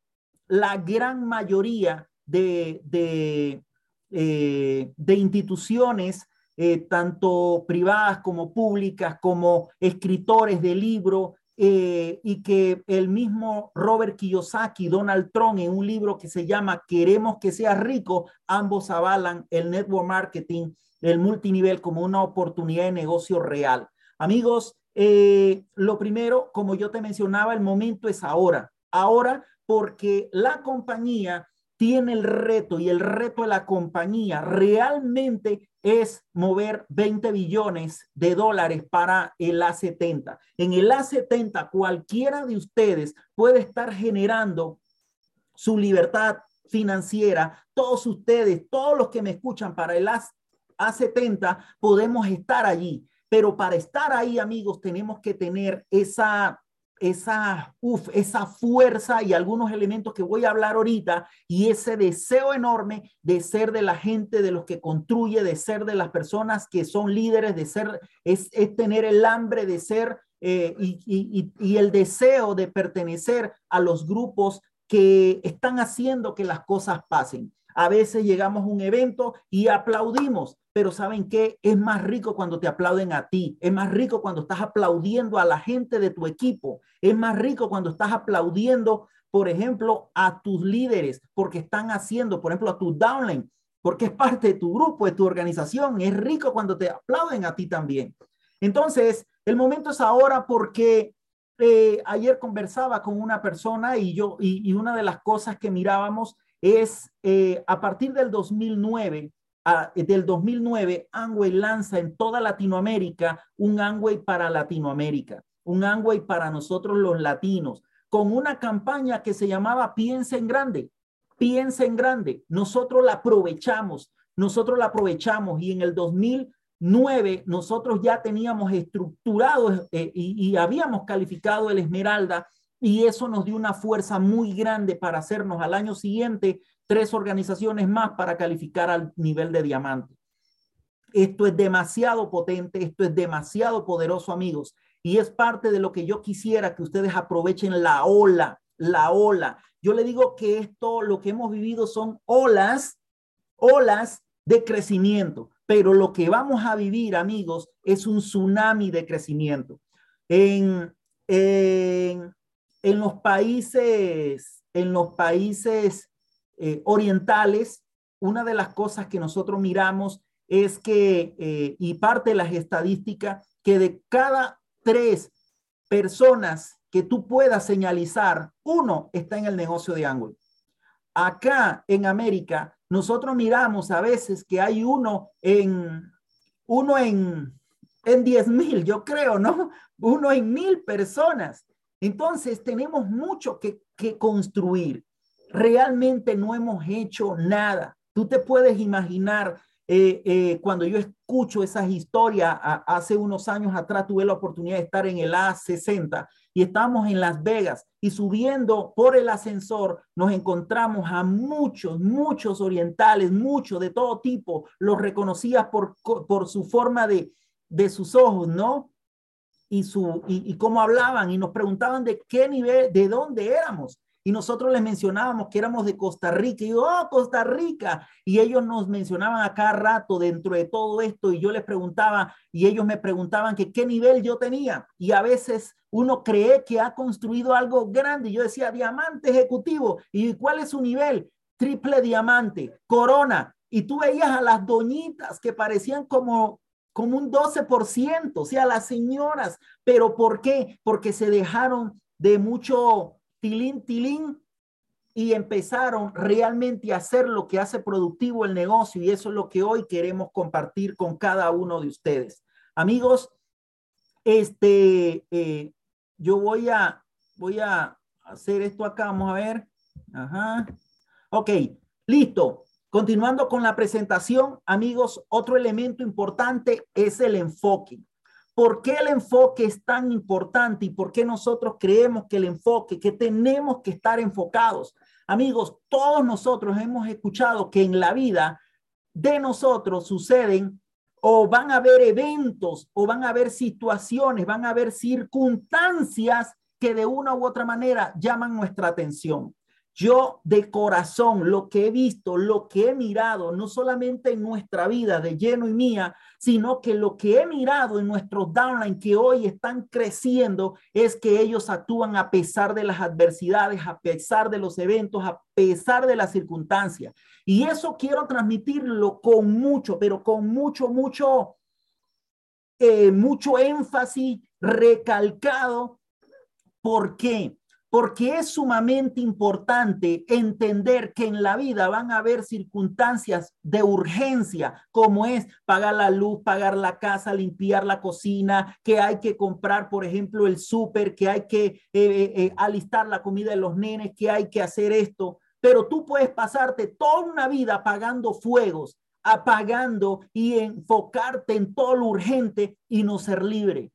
la 0.49 0.77
gran 0.79 1.25
mayoría 1.29 2.09
de, 2.27 2.81
de, 2.85 3.63
eh, 4.11 4.93
de 4.97 5.15
instituciones 5.15 6.27
eh, 6.57 6.79
tanto 6.89 7.65
privadas 7.69 8.19
como 8.19 8.53
públicas, 8.53 9.19
como 9.21 9.71
escritores 9.81 10.63
de 10.63 10.75
libros, 10.75 11.33
eh, 11.57 12.21
y 12.25 12.43
que 12.43 12.83
el 12.87 13.09
mismo 13.09 13.71
Robert 13.75 14.17
Kiyosaki, 14.17 14.89
Donald 14.89 15.31
Trump, 15.33 15.59
en 15.61 15.71
un 15.71 15.87
libro 15.87 16.19
que 16.19 16.29
se 16.29 16.47
llama 16.47 16.83
Queremos 16.87 17.37
que 17.41 17.53
sea 17.53 17.75
rico, 17.75 18.29
ambos 18.47 18.91
avalan 18.91 19.47
el 19.51 19.71
network 19.71 20.07
marketing, 20.07 20.73
el 21.01 21.19
multinivel 21.19 21.81
como 21.81 22.03
una 22.03 22.23
oportunidad 22.23 22.85
de 22.85 22.93
negocio 22.93 23.39
real. 23.39 23.89
Amigos, 24.19 24.77
eh, 24.95 25.65
lo 25.75 25.99
primero, 25.99 26.51
como 26.53 26.75
yo 26.75 26.91
te 26.91 27.01
mencionaba, 27.01 27.55
el 27.55 27.61
momento 27.61 28.09
es 28.09 28.25
ahora. 28.25 28.73
Ahora 28.91 29.45
porque 29.67 30.29
la 30.33 30.63
compañía 30.63 31.49
tiene 31.77 32.13
el 32.13 32.23
reto 32.23 32.79
y 32.79 32.89
el 32.89 33.01
reto 33.01 33.43
de 33.43 33.49
la 33.49 33.67
compañía 33.67 34.41
realmente 34.41 35.69
es 35.83 36.25
mover 36.33 36.87
20 36.89 37.33
billones 37.33 38.11
de 38.15 38.35
dólares 38.35 38.85
para 38.89 39.35
el 39.39 39.61
A70. 39.61 40.39
En 40.57 40.73
el 40.73 40.91
A70 40.91 41.71
cualquiera 41.71 42.47
de 42.47 42.57
ustedes 42.57 43.15
puede 43.35 43.61
estar 43.61 43.93
generando 43.93 44.79
su 45.55 45.79
libertad 45.79 46.39
financiera, 46.69 47.65
todos 47.75 48.07
ustedes, 48.07 48.69
todos 48.71 48.97
los 48.97 49.09
que 49.09 49.23
me 49.23 49.31
escuchan 49.31 49.75
para 49.75 49.97
el 49.97 50.09
A70, 50.79 51.59
podemos 51.79 52.27
estar 52.27 52.67
allí. 52.67 53.07
Pero 53.29 53.57
para 53.57 53.77
estar 53.77 54.13
ahí, 54.13 54.39
amigos, 54.39 54.81
tenemos 54.81 55.21
que 55.21 55.35
tener 55.35 55.85
esa 55.91 56.64
esa, 57.11 57.75
esa 58.13 58.47
fuerza 58.47 59.23
y 59.23 59.33
algunos 59.33 59.71
elementos 59.73 60.15
que 60.15 60.23
voy 60.23 60.45
a 60.45 60.51
hablar 60.51 60.77
ahorita 60.77 61.29
y 61.47 61.69
ese 61.69 61.97
deseo 61.97 62.55
enorme 62.55 63.11
de 63.23 63.41
ser 63.41 63.73
de 63.73 63.83
la 63.83 63.95
gente, 63.95 64.41
de 64.41 64.51
los 64.51 64.65
que 64.65 64.81
construye, 64.81 65.43
de 65.43 65.57
ser 65.57 65.85
de 65.85 65.95
las 65.95 66.11
personas 66.11 66.67
que 66.69 66.85
son 66.85 67.15
líderes, 67.15 67.55
de 67.55 67.67
ser, 67.67 68.01
es, 68.25 68.49
es 68.53 68.75
tener 68.75 69.05
el 69.05 69.25
hambre 69.25 69.67
de 69.67 69.81
ser 69.81 70.19
eh, 70.41 70.75
y, 70.79 71.53
y 71.59 71.77
el 71.77 71.91
deseo 71.91 72.55
de 72.55 72.69
pertenecer 72.69 73.53
a 73.69 73.81
los 73.81 74.07
grupos 74.07 74.61
que 74.89 75.41
están 75.45 75.81
haciendo 75.81 76.35
que 76.35 76.45
las 76.45 76.65
cosas 76.65 77.01
pasen. 77.09 77.53
A 77.75 77.89
veces 77.89 78.25
llegamos 78.25 78.63
a 78.63 78.67
un 78.67 78.81
evento 78.81 79.35
y 79.51 79.69
aplaudimos, 79.69 80.57
pero 80.73 80.93
¿saben 80.93 81.29
qué? 81.29 81.59
Es 81.63 81.77
más 81.77 82.03
rico 82.03 82.35
cuando 82.35 82.61
te 82.61 82.69
aplauden 82.69 83.13
a 83.13 83.29
ti, 83.29 83.59
es 83.61 83.73
más 83.73 83.91
rico 83.91 84.23
cuando 84.23 84.43
estás 84.43 84.61
aplaudiendo 84.61 85.39
a 85.39 85.45
la 85.45 85.59
gente 85.59 85.99
de 85.99 86.11
tu 86.11 86.27
equipo, 86.27 86.81
es 87.01 87.17
más 87.17 87.39
rico 87.39 87.69
cuando 87.69 87.91
estás 87.91 88.13
aplaudiendo, 88.13 89.09
por 89.31 89.49
ejemplo, 89.49 90.11
a 90.15 90.41
tus 90.43 90.63
líderes, 90.63 91.21
porque 91.35 91.59
están 91.59 91.91
haciendo, 91.91 92.41
por 92.41 92.53
ejemplo, 92.53 92.71
a 92.71 92.79
tu 92.79 92.97
downline, 92.97 93.51
porque 93.83 94.07
es 94.07 94.13
parte 94.13 94.49
de 94.49 94.55
tu 94.55 94.73
grupo, 94.73 95.05
de 95.05 95.13
tu 95.13 95.27
organización. 95.27 96.01
Es 96.01 96.17
rico 96.17 96.55
cuando 96.55 96.79
te 96.79 96.89
aplauden 96.89 97.45
a 97.45 97.55
ti 97.55 97.67
también. 97.67 98.15
Entonces, 98.61 99.27
el 99.45 99.57
momento 99.57 99.91
es 99.91 100.01
ahora 100.01 100.47
porque 100.47 101.15
eh, 101.59 102.03
ayer 102.07 102.39
conversaba 102.39 103.03
con 103.03 103.21
una 103.21 103.43
persona 103.43 103.97
y 103.97 104.15
yo, 104.15 104.37
y, 104.41 104.73
una 104.73 104.97
de 104.97 105.03
las 105.03 105.23
cosas 105.23 105.59
que 105.59 105.71
mirábamos 105.71 106.37
es 106.65 107.11
eh, 107.23 107.63
a 107.67 107.79
partir 107.79 108.15
del 108.15 108.31
2009, 108.31 109.31
del 109.95 110.25
2009, 110.25 111.09
Angway 111.13 111.51
lanza 111.51 111.99
en 111.99 112.17
toda 112.17 112.41
Latinoamérica 112.41 113.45
un 113.59 113.81
Angway 113.81 114.23
para 114.25 114.49
Latinoamérica, 114.49 115.43
un 115.65 115.85
Angway 115.85 116.21
para 116.23 116.51
nosotros 116.51 116.97
los 116.97 117.21
latinos, 117.21 117.83
con 118.09 118.33
una 118.33 118.59
campaña 118.59 119.23
que 119.23 119.35
se 119.35 119.47
llamaba 119.47 119.95
Piensa 119.95 120.39
en 120.39 120.49
Grande, 120.49 120.91
Piensa 121.37 121.85
en 121.85 121.97
Grande. 121.97 122.45
Nosotros 122.49 123.05
la 123.05 123.15
aprovechamos, 123.15 124.11
nosotros 124.35 124.79
la 124.79 124.87
aprovechamos 124.87 125.61
y 125.61 125.73
en 125.73 125.83
el 125.83 125.95
2009 125.95 127.45
nosotros 127.45 128.01
ya 128.03 128.23
teníamos 128.23 128.73
estructurado 128.73 129.87
eh, 129.93 130.11
y 130.15 130.57
habíamos 130.57 131.05
calificado 131.05 131.69
el 131.69 131.79
Esmeralda 131.79 132.49
y 132.85 133.07
eso 133.07 133.29
nos 133.29 133.47
dio 133.47 133.57
una 133.57 133.73
fuerza 133.73 134.19
muy 134.19 134.53
grande 134.53 134.95
para 134.95 135.17
hacernos 135.17 135.63
al 135.63 135.73
año 135.73 135.95
siguiente 135.95 136.61
tres 136.87 137.15
organizaciones 137.15 137.89
más 137.89 138.11
para 138.11 138.37
calificar 138.37 138.91
al 138.91 139.11
nivel 139.17 139.53
de 139.53 139.63
diamante. 139.63 140.15
Esto 141.15 141.47
es 141.47 141.57
demasiado 141.57 142.29
potente, 142.29 142.83
esto 142.83 143.05
es 143.05 143.15
demasiado 143.15 143.87
poderoso, 143.87 144.33
amigos, 144.33 144.75
y 145.03 145.17
es 145.17 145.31
parte 145.31 145.71
de 145.71 145.79
lo 145.79 145.93
que 145.93 146.05
yo 146.05 146.21
quisiera 146.21 146.75
que 146.75 146.83
ustedes 146.83 147.17
aprovechen 147.17 147.83
la 147.83 148.05
ola, 148.05 148.61
la 148.77 149.13
ola. 149.13 149.57
Yo 149.81 149.95
le 149.95 150.05
digo 150.05 150.37
que 150.37 150.59
esto, 150.59 151.01
lo 151.01 151.23
que 151.23 151.31
hemos 151.31 151.51
vivido 151.51 151.87
son 151.87 152.21
olas, 152.27 152.99
olas 153.57 154.23
de 154.45 154.63
crecimiento, 154.63 155.49
pero 155.65 155.95
lo 155.95 156.13
que 156.13 156.29
vamos 156.29 156.67
a 156.67 156.77
vivir, 156.77 157.17
amigos, 157.17 157.71
es 157.83 158.07
un 158.07 158.19
tsunami 158.19 158.91
de 158.91 159.07
crecimiento. 159.07 159.81
En, 160.29 160.95
en 162.85 163.01
los 163.01 163.15
países, 163.15 164.63
en 164.75 164.93
los 164.93 165.15
países 165.15 166.11
eh, 166.59 166.83
orientales, 166.85 167.83
una 168.21 168.45
de 168.45 168.53
las 168.53 168.75
cosas 168.75 169.07
que 169.07 169.19
nosotros 169.19 169.59
miramos 169.59 170.21
es 170.49 170.79
que, 170.79 171.35
eh, 171.39 171.77
y 171.79 171.95
parte 171.95 172.31
de 172.31 172.37
las 172.37 172.53
estadísticas, 172.53 173.49
que 173.63 173.79
de 173.79 174.03
cada 174.11 174.61
tres 174.83 175.33
personas 175.89 176.79
que 176.91 177.03
tú 177.03 177.27
puedas 177.27 177.65
señalizar, 177.65 178.53
uno 178.63 179.09
está 179.15 179.39
en 179.39 179.47
el 179.47 179.57
negocio 179.57 179.95
de 179.95 180.05
ángulo. 180.05 180.37
Acá 181.15 181.85
en 181.89 182.05
América, 182.05 182.77
nosotros 182.91 183.35
miramos 183.35 183.91
a 183.91 184.03
veces 184.03 184.45
que 184.45 184.61
hay 184.61 184.85
uno 184.85 185.31
en, 185.41 186.13
uno 186.67 186.99
en, 186.99 187.59
en 188.05 188.25
10 188.25 188.49
mil, 188.49 188.85
yo 188.85 189.05
creo, 189.07 189.39
¿no? 189.39 189.71
Uno 189.99 190.31
en 190.31 190.53
mil 190.53 190.83
personas. 190.85 191.65
Entonces 192.05 192.63
tenemos 192.63 193.09
mucho 193.09 193.59
que, 193.59 193.81
construir 194.19 195.03
realmente 195.49 196.37
no 196.37 196.55
hemos 196.55 196.85
hecho 196.87 197.35
nada. 197.35 197.97
Tú 198.13 198.27
te 198.27 198.39
puedes 198.39 198.79
imaginar 198.79 199.59
eh, 199.89 200.21
eh, 200.27 200.61
cuando 200.61 200.85
yo 200.85 200.99
escucho 200.99 201.63
esas 201.63 201.89
historias, 201.89 202.59
hace 202.63 203.17
unos 203.17 203.49
años 203.49 203.75
atrás 203.75 204.07
tuve 204.07 204.27
la 204.27 204.35
oportunidad 204.35 204.77
de 204.77 204.83
estar 204.83 205.07
en 205.07 205.17
el 205.17 205.33
A60 205.33 206.29
y 206.53 206.63
estamos 206.63 207.09
en 207.09 207.21
Las 207.21 207.43
Vegas 207.43 207.87
y 208.03 208.11
subiendo 208.11 208.93
por 208.95 209.17
el 209.17 209.31
ascensor 209.31 210.03
nos 210.15 210.31
encontramos 210.31 211.11
a 211.11 211.23
muchos, 211.23 211.99
muchos 212.01 212.61
orientales, 212.61 213.33
muchos 213.33 213.81
de 213.81 213.89
todo 213.91 214.21
tipo, 214.21 214.69
los 214.79 215.01
reconocías 215.01 215.69
por, 215.69 215.97
su 216.49 216.65
forma 216.65 217.07
de 217.07 217.89
sus 217.89 218.15
ojos, 218.15 218.49
¿no? 218.49 218.91
Y, 219.69 219.83
su, 219.83 220.23
y, 220.29 220.51
y 220.51 220.57
cómo 220.57 220.81
hablaban 220.81 221.31
y 221.31 221.39
nos 221.39 221.51
preguntaban 221.51 222.05
de 222.05 222.21
qué 222.29 222.49
nivel, 222.49 222.93
de 222.93 223.09
dónde 223.09 223.49
éramos 223.49 223.99
y 224.27 224.33
nosotros 224.33 224.73
les 224.73 224.81
mencionábamos 224.81 225.49
que 225.51 225.59
éramos 225.59 225.85
de 225.85 225.99
Costa 225.99 226.31
Rica 226.31 226.65
y 226.65 226.71
yo, 226.71 226.83
oh, 226.83 227.09
Costa 227.11 227.45
Rica, 227.45 228.09
y 228.25 228.41
ellos 228.41 228.65
nos 228.65 228.89
mencionaban 228.89 229.43
a 229.43 229.53
cada 229.53 229.73
rato 229.73 230.19
dentro 230.19 230.55
de 230.55 230.65
todo 230.65 231.03
esto 231.03 231.31
y 231.31 231.41
yo 231.41 231.53
les 231.53 231.63
preguntaba 231.63 232.35
y 232.51 232.67
ellos 232.67 232.87
me 232.87 232.97
preguntaban 232.97 233.55
que 233.55 233.71
qué 233.71 233.85
nivel 233.85 234.23
yo 234.23 234.39
tenía 234.39 234.89
y 234.97 235.13
a 235.13 235.21
veces 235.21 235.77
uno 235.91 236.25
cree 236.25 236.65
que 236.65 236.81
ha 236.81 236.95
construido 236.95 237.55
algo 237.55 237.91
grande. 237.91 238.33
Yo 238.33 238.43
decía, 238.43 238.73
diamante 238.73 239.31
ejecutivo, 239.31 240.01
¿y 240.11 240.33
cuál 240.35 240.59
es 240.59 240.71
su 240.71 240.81
nivel? 240.81 241.31
Triple 241.57 242.01
diamante, 242.01 242.75
corona. 242.87 243.55
Y 243.71 243.83
tú 243.83 244.01
veías 244.01 244.31
a 244.31 244.41
las 244.41 244.65
doñitas 244.65 245.39
que 245.39 245.53
parecían 245.53 246.07
como 246.07 246.61
como 246.95 247.19
un 247.19 247.31
12%, 247.31 248.33
o 248.35 248.45
sea, 248.47 248.65
las 248.65 248.87
señoras. 248.87 249.59
¿Pero 249.83 250.15
por 250.15 250.41
qué? 250.41 250.81
Porque 250.83 251.13
se 251.13 251.29
dejaron 251.29 252.01
de 252.17 252.39
mucho 252.39 253.17
tilín, 253.41 253.83
tilín, 253.83 254.41
y 255.13 255.33
empezaron 255.33 256.13
realmente 256.15 256.93
a 256.93 256.97
hacer 256.97 257.29
lo 257.29 257.47
que 257.47 257.61
hace 257.61 257.79
productivo 257.79 258.45
el 258.45 258.53
negocio 258.53 259.01
y 259.01 259.11
eso 259.11 259.29
es 259.29 259.35
lo 259.35 259.49
que 259.49 259.63
hoy 259.63 259.87
queremos 259.87 260.31
compartir 260.33 260.97
con 260.97 261.17
cada 261.17 261.51
uno 261.53 261.81
de 261.81 261.87
ustedes. 261.87 262.43
Amigos, 262.75 263.31
este, 264.25 265.25
eh, 265.31 265.73
yo 266.17 266.41
voy 266.41 266.69
a, 266.69 267.05
voy 267.37 267.61
a 267.61 267.97
hacer 268.25 268.63
esto 268.63 268.85
acá, 268.85 269.07
vamos 269.07 269.31
a 269.31 269.35
ver. 269.35 269.69
Ajá. 270.13 270.67
Ok, 271.31 271.51
listo. 272.07 272.65
Continuando 272.95 273.49
con 273.49 273.61
la 273.65 273.75
presentación, 273.75 274.61
amigos, 274.67 275.21
otro 275.29 275.57
elemento 275.57 276.05
importante 276.05 276.87
es 276.95 277.19
el 277.19 277.35
enfoque. 277.35 277.99
¿Por 278.55 278.83
qué 278.83 278.93
el 278.93 279.09
enfoque 279.09 279.65
es 279.65 279.85
tan 279.85 280.13
importante 280.13 280.87
y 280.87 280.91
por 280.91 281.11
qué 281.11 281.25
nosotros 281.25 281.75
creemos 281.81 282.27
que 282.31 282.37
el 282.37 282.45
enfoque, 282.45 283.01
que 283.01 283.11
tenemos 283.11 283.83
que 283.83 283.91
estar 283.91 284.21
enfocados? 284.21 284.95
Amigos, 285.27 285.77
todos 285.89 286.25
nosotros 286.25 286.79
hemos 286.81 287.09
escuchado 287.09 287.69
que 287.69 287.83
en 287.83 287.99
la 287.99 288.13
vida 288.13 288.61
de 289.13 289.41
nosotros 289.41 290.07
suceden 290.07 290.81
o 291.21 291.49
van 291.49 291.73
a 291.73 291.79
haber 291.79 292.01
eventos 292.01 292.89
o 292.93 293.09
van 293.09 293.25
a 293.25 293.31
haber 293.31 293.51
situaciones, 293.51 294.47
van 294.47 294.65
a 294.65 294.71
haber 294.71 294.93
circunstancias 294.93 296.53
que 296.79 296.95
de 296.95 297.07
una 297.07 297.35
u 297.35 297.45
otra 297.45 297.65
manera 297.65 298.15
llaman 298.21 298.55
nuestra 298.55 298.87
atención. 298.87 299.53
Yo 299.97 300.41
de 300.43 300.73
corazón, 300.73 301.51
lo 301.51 301.69
que 301.69 301.87
he 301.87 301.91
visto, 301.93 302.37
lo 302.37 302.67
que 302.67 302.89
he 302.89 302.95
mirado, 302.97 303.53
no 303.53 303.69
solamente 303.69 304.33
en 304.33 304.43
nuestra 304.43 304.89
vida 304.89 305.21
de 305.21 305.37
lleno 305.37 305.69
y 305.69 305.73
mía, 305.73 306.17
sino 306.37 306.81
que 306.81 306.95
lo 306.95 307.17
que 307.17 307.41
he 307.41 307.47
mirado 307.47 308.01
en 308.01 308.09
nuestros 308.09 308.53
downline 308.53 308.99
que 308.99 309.15
hoy 309.15 309.47
están 309.47 309.87
creciendo 309.89 310.77
es 310.93 311.15
que 311.15 311.41
ellos 311.41 311.71
actúan 311.71 312.17
a 312.17 312.29
pesar 312.29 312.75
de 312.75 312.83
las 312.83 313.01
adversidades, 313.01 313.87
a 313.87 314.01
pesar 314.01 314.51
de 314.51 314.59
los 314.59 314.77
eventos, 314.79 315.25
a 315.25 315.41
pesar 315.55 316.09
de 316.09 316.17
las 316.17 316.33
circunstancias. 316.33 317.15
Y 317.45 317.63
eso 317.63 317.97
quiero 317.97 318.27
transmitirlo 318.27 319.21
con 319.21 319.53
mucho, 319.53 319.97
pero 320.01 320.25
con 320.25 320.49
mucho, 320.49 320.89
mucho, 320.89 321.55
eh, 322.81 323.13
mucho 323.13 323.59
énfasis 323.59 324.41
recalcado. 324.61 326.01
¿Por 326.83 327.17
qué? 327.17 327.57
Porque 327.95 328.39
es 328.39 328.49
sumamente 328.49 329.21
importante 329.21 330.25
entender 330.27 331.13
que 331.15 331.29
en 331.29 331.45
la 331.45 331.57
vida 331.57 331.87
van 331.89 332.11
a 332.11 332.19
haber 332.19 332.43
circunstancias 332.43 333.55
de 333.63 333.85
urgencia, 333.85 334.85
como 334.91 335.27
es 335.27 335.47
pagar 335.65 335.95
la 335.95 336.11
luz, 336.11 336.41
pagar 336.45 336.77
la 336.77 336.99
casa, 336.99 337.33
limpiar 337.33 337.87
la 337.87 338.01
cocina, 338.01 338.77
que 338.83 338.99
hay 338.99 339.21
que 339.21 339.37
comprar, 339.37 339.91
por 339.91 340.05
ejemplo, 340.05 340.49
el 340.49 340.59
súper, 340.59 341.15
que 341.15 341.29
hay 341.29 341.47
que 341.47 341.67
eh, 341.67 341.81
eh, 341.93 342.33
eh, 342.35 342.55
alistar 342.57 343.07
la 343.07 343.23
comida 343.23 343.51
de 343.51 343.59
los 343.59 343.77
nenes, 343.77 344.11
que 344.17 344.29
hay 344.29 344.51
que 344.51 344.61
hacer 344.61 344.91
esto. 344.91 345.39
pero 345.61 345.87
tú 345.87 346.05
puedes 346.05 346.31
pasarte 346.31 346.89
toda 346.89 347.21
una 347.21 347.47
vida 347.47 347.77
apagando 347.77 348.35
fuegos, 348.35 348.99
apagando 349.23 350.23
y 350.33 350.59
enfocarte 350.59 351.55
en 351.55 351.73
todo 351.73 351.95
lo 351.95 352.07
urgente 352.07 352.77
y 352.89 353.05
no 353.05 353.21
ser 353.21 353.45
libre. 353.45 353.94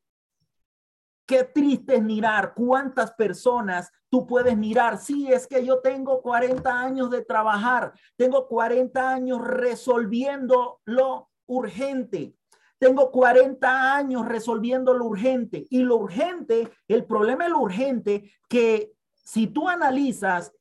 Qué 1.29 1.43
triste 1.43 1.97
es 1.97 2.01
mirar 2.01 2.55
cuántas 2.55 3.11
personas 3.11 3.91
tú 4.09 4.25
puedes 4.25 4.57
mirar. 4.57 4.97
Sí, 4.97 5.31
es 5.31 5.45
que 5.45 5.63
yo 5.63 5.77
tengo 5.79 6.23
40 6.23 6.81
años 6.81 7.11
de 7.11 7.23
trabajar, 7.23 7.93
tengo 8.15 8.47
40 8.47 9.11
años 9.11 9.39
resolviendo 9.39 10.81
lo 10.85 11.29
urgente. 11.45 12.33
Tengo 12.79 13.11
40 13.11 13.95
años 13.95 14.27
resolviendo 14.27 14.95
lo 14.95 15.05
urgente 15.05 15.67
y 15.69 15.83
lo 15.83 15.97
urgente, 15.97 16.71
el 16.87 17.05
problema 17.05 17.45
es 17.45 17.51
lo 17.51 17.59
urgente 17.59 18.31
que 18.47 18.93
si 19.13 19.45
tú 19.45 19.69
analizas, 19.69 20.51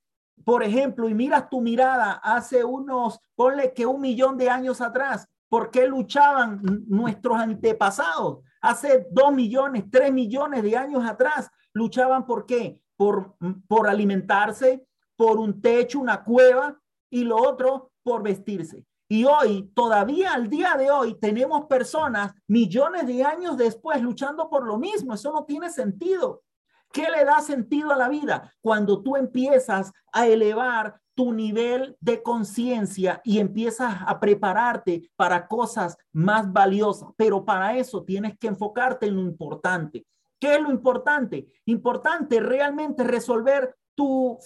por 0.44 0.62
ejemplo, 0.62 1.08
y 1.08 1.14
miras 1.14 1.48
tu 1.48 1.62
mirada 1.62 2.20
hace 2.22 2.62
unos, 2.62 3.20
ponle 3.34 3.72
que 3.72 3.86
un 3.86 4.02
millón 4.02 4.36
de 4.36 4.50
años 4.50 4.82
atrás, 4.82 5.30
¿por 5.48 5.70
qué 5.70 5.86
luchaban 5.86 6.60
nuestros 6.88 7.38
antepasados? 7.38 8.40
Hace 8.60 9.06
dos 9.10 9.32
millones, 9.32 9.84
tres 9.90 10.12
millones 10.12 10.62
de 10.62 10.76
años 10.76 11.04
atrás, 11.04 11.50
luchaban 11.72 12.26
por 12.26 12.46
qué? 12.46 12.80
Por, 12.96 13.36
por 13.68 13.88
alimentarse, 13.88 14.86
por 15.16 15.38
un 15.38 15.60
techo, 15.60 16.00
una 16.00 16.24
cueva 16.24 16.80
y 17.10 17.24
lo 17.24 17.36
otro 17.36 17.92
por 18.02 18.22
vestirse. 18.22 18.84
Y 19.10 19.24
hoy, 19.24 19.70
todavía 19.74 20.34
al 20.34 20.50
día 20.50 20.74
de 20.76 20.90
hoy, 20.90 21.14
tenemos 21.14 21.66
personas 21.66 22.34
millones 22.46 23.06
de 23.06 23.24
años 23.24 23.56
después 23.56 24.02
luchando 24.02 24.50
por 24.50 24.66
lo 24.66 24.78
mismo. 24.78 25.14
Eso 25.14 25.32
no 25.32 25.44
tiene 25.44 25.70
sentido. 25.70 26.42
¿Qué 26.92 27.06
le 27.10 27.24
da 27.24 27.40
sentido 27.40 27.92
a 27.92 27.96
la 27.96 28.08
vida? 28.08 28.54
Cuando 28.60 29.02
tú 29.02 29.16
empiezas 29.16 29.92
a 30.12 30.26
elevar 30.26 31.00
tu 31.14 31.32
nivel 31.32 31.96
de 32.00 32.22
conciencia 32.22 33.20
y 33.24 33.40
empiezas 33.40 33.96
a 34.06 34.20
prepararte 34.20 35.10
para 35.16 35.48
cosas 35.48 35.98
más 36.12 36.52
valiosas. 36.52 37.10
Pero 37.16 37.44
para 37.44 37.76
eso 37.76 38.04
tienes 38.04 38.38
que 38.38 38.46
enfocarte 38.46 39.06
en 39.06 39.16
lo 39.16 39.22
importante. 39.22 40.06
¿Qué 40.38 40.54
es 40.54 40.62
lo 40.62 40.70
importante? 40.70 41.48
Importante 41.64 42.38
realmente 42.38 43.02
resolver 43.02 43.74
tu, 43.96 44.38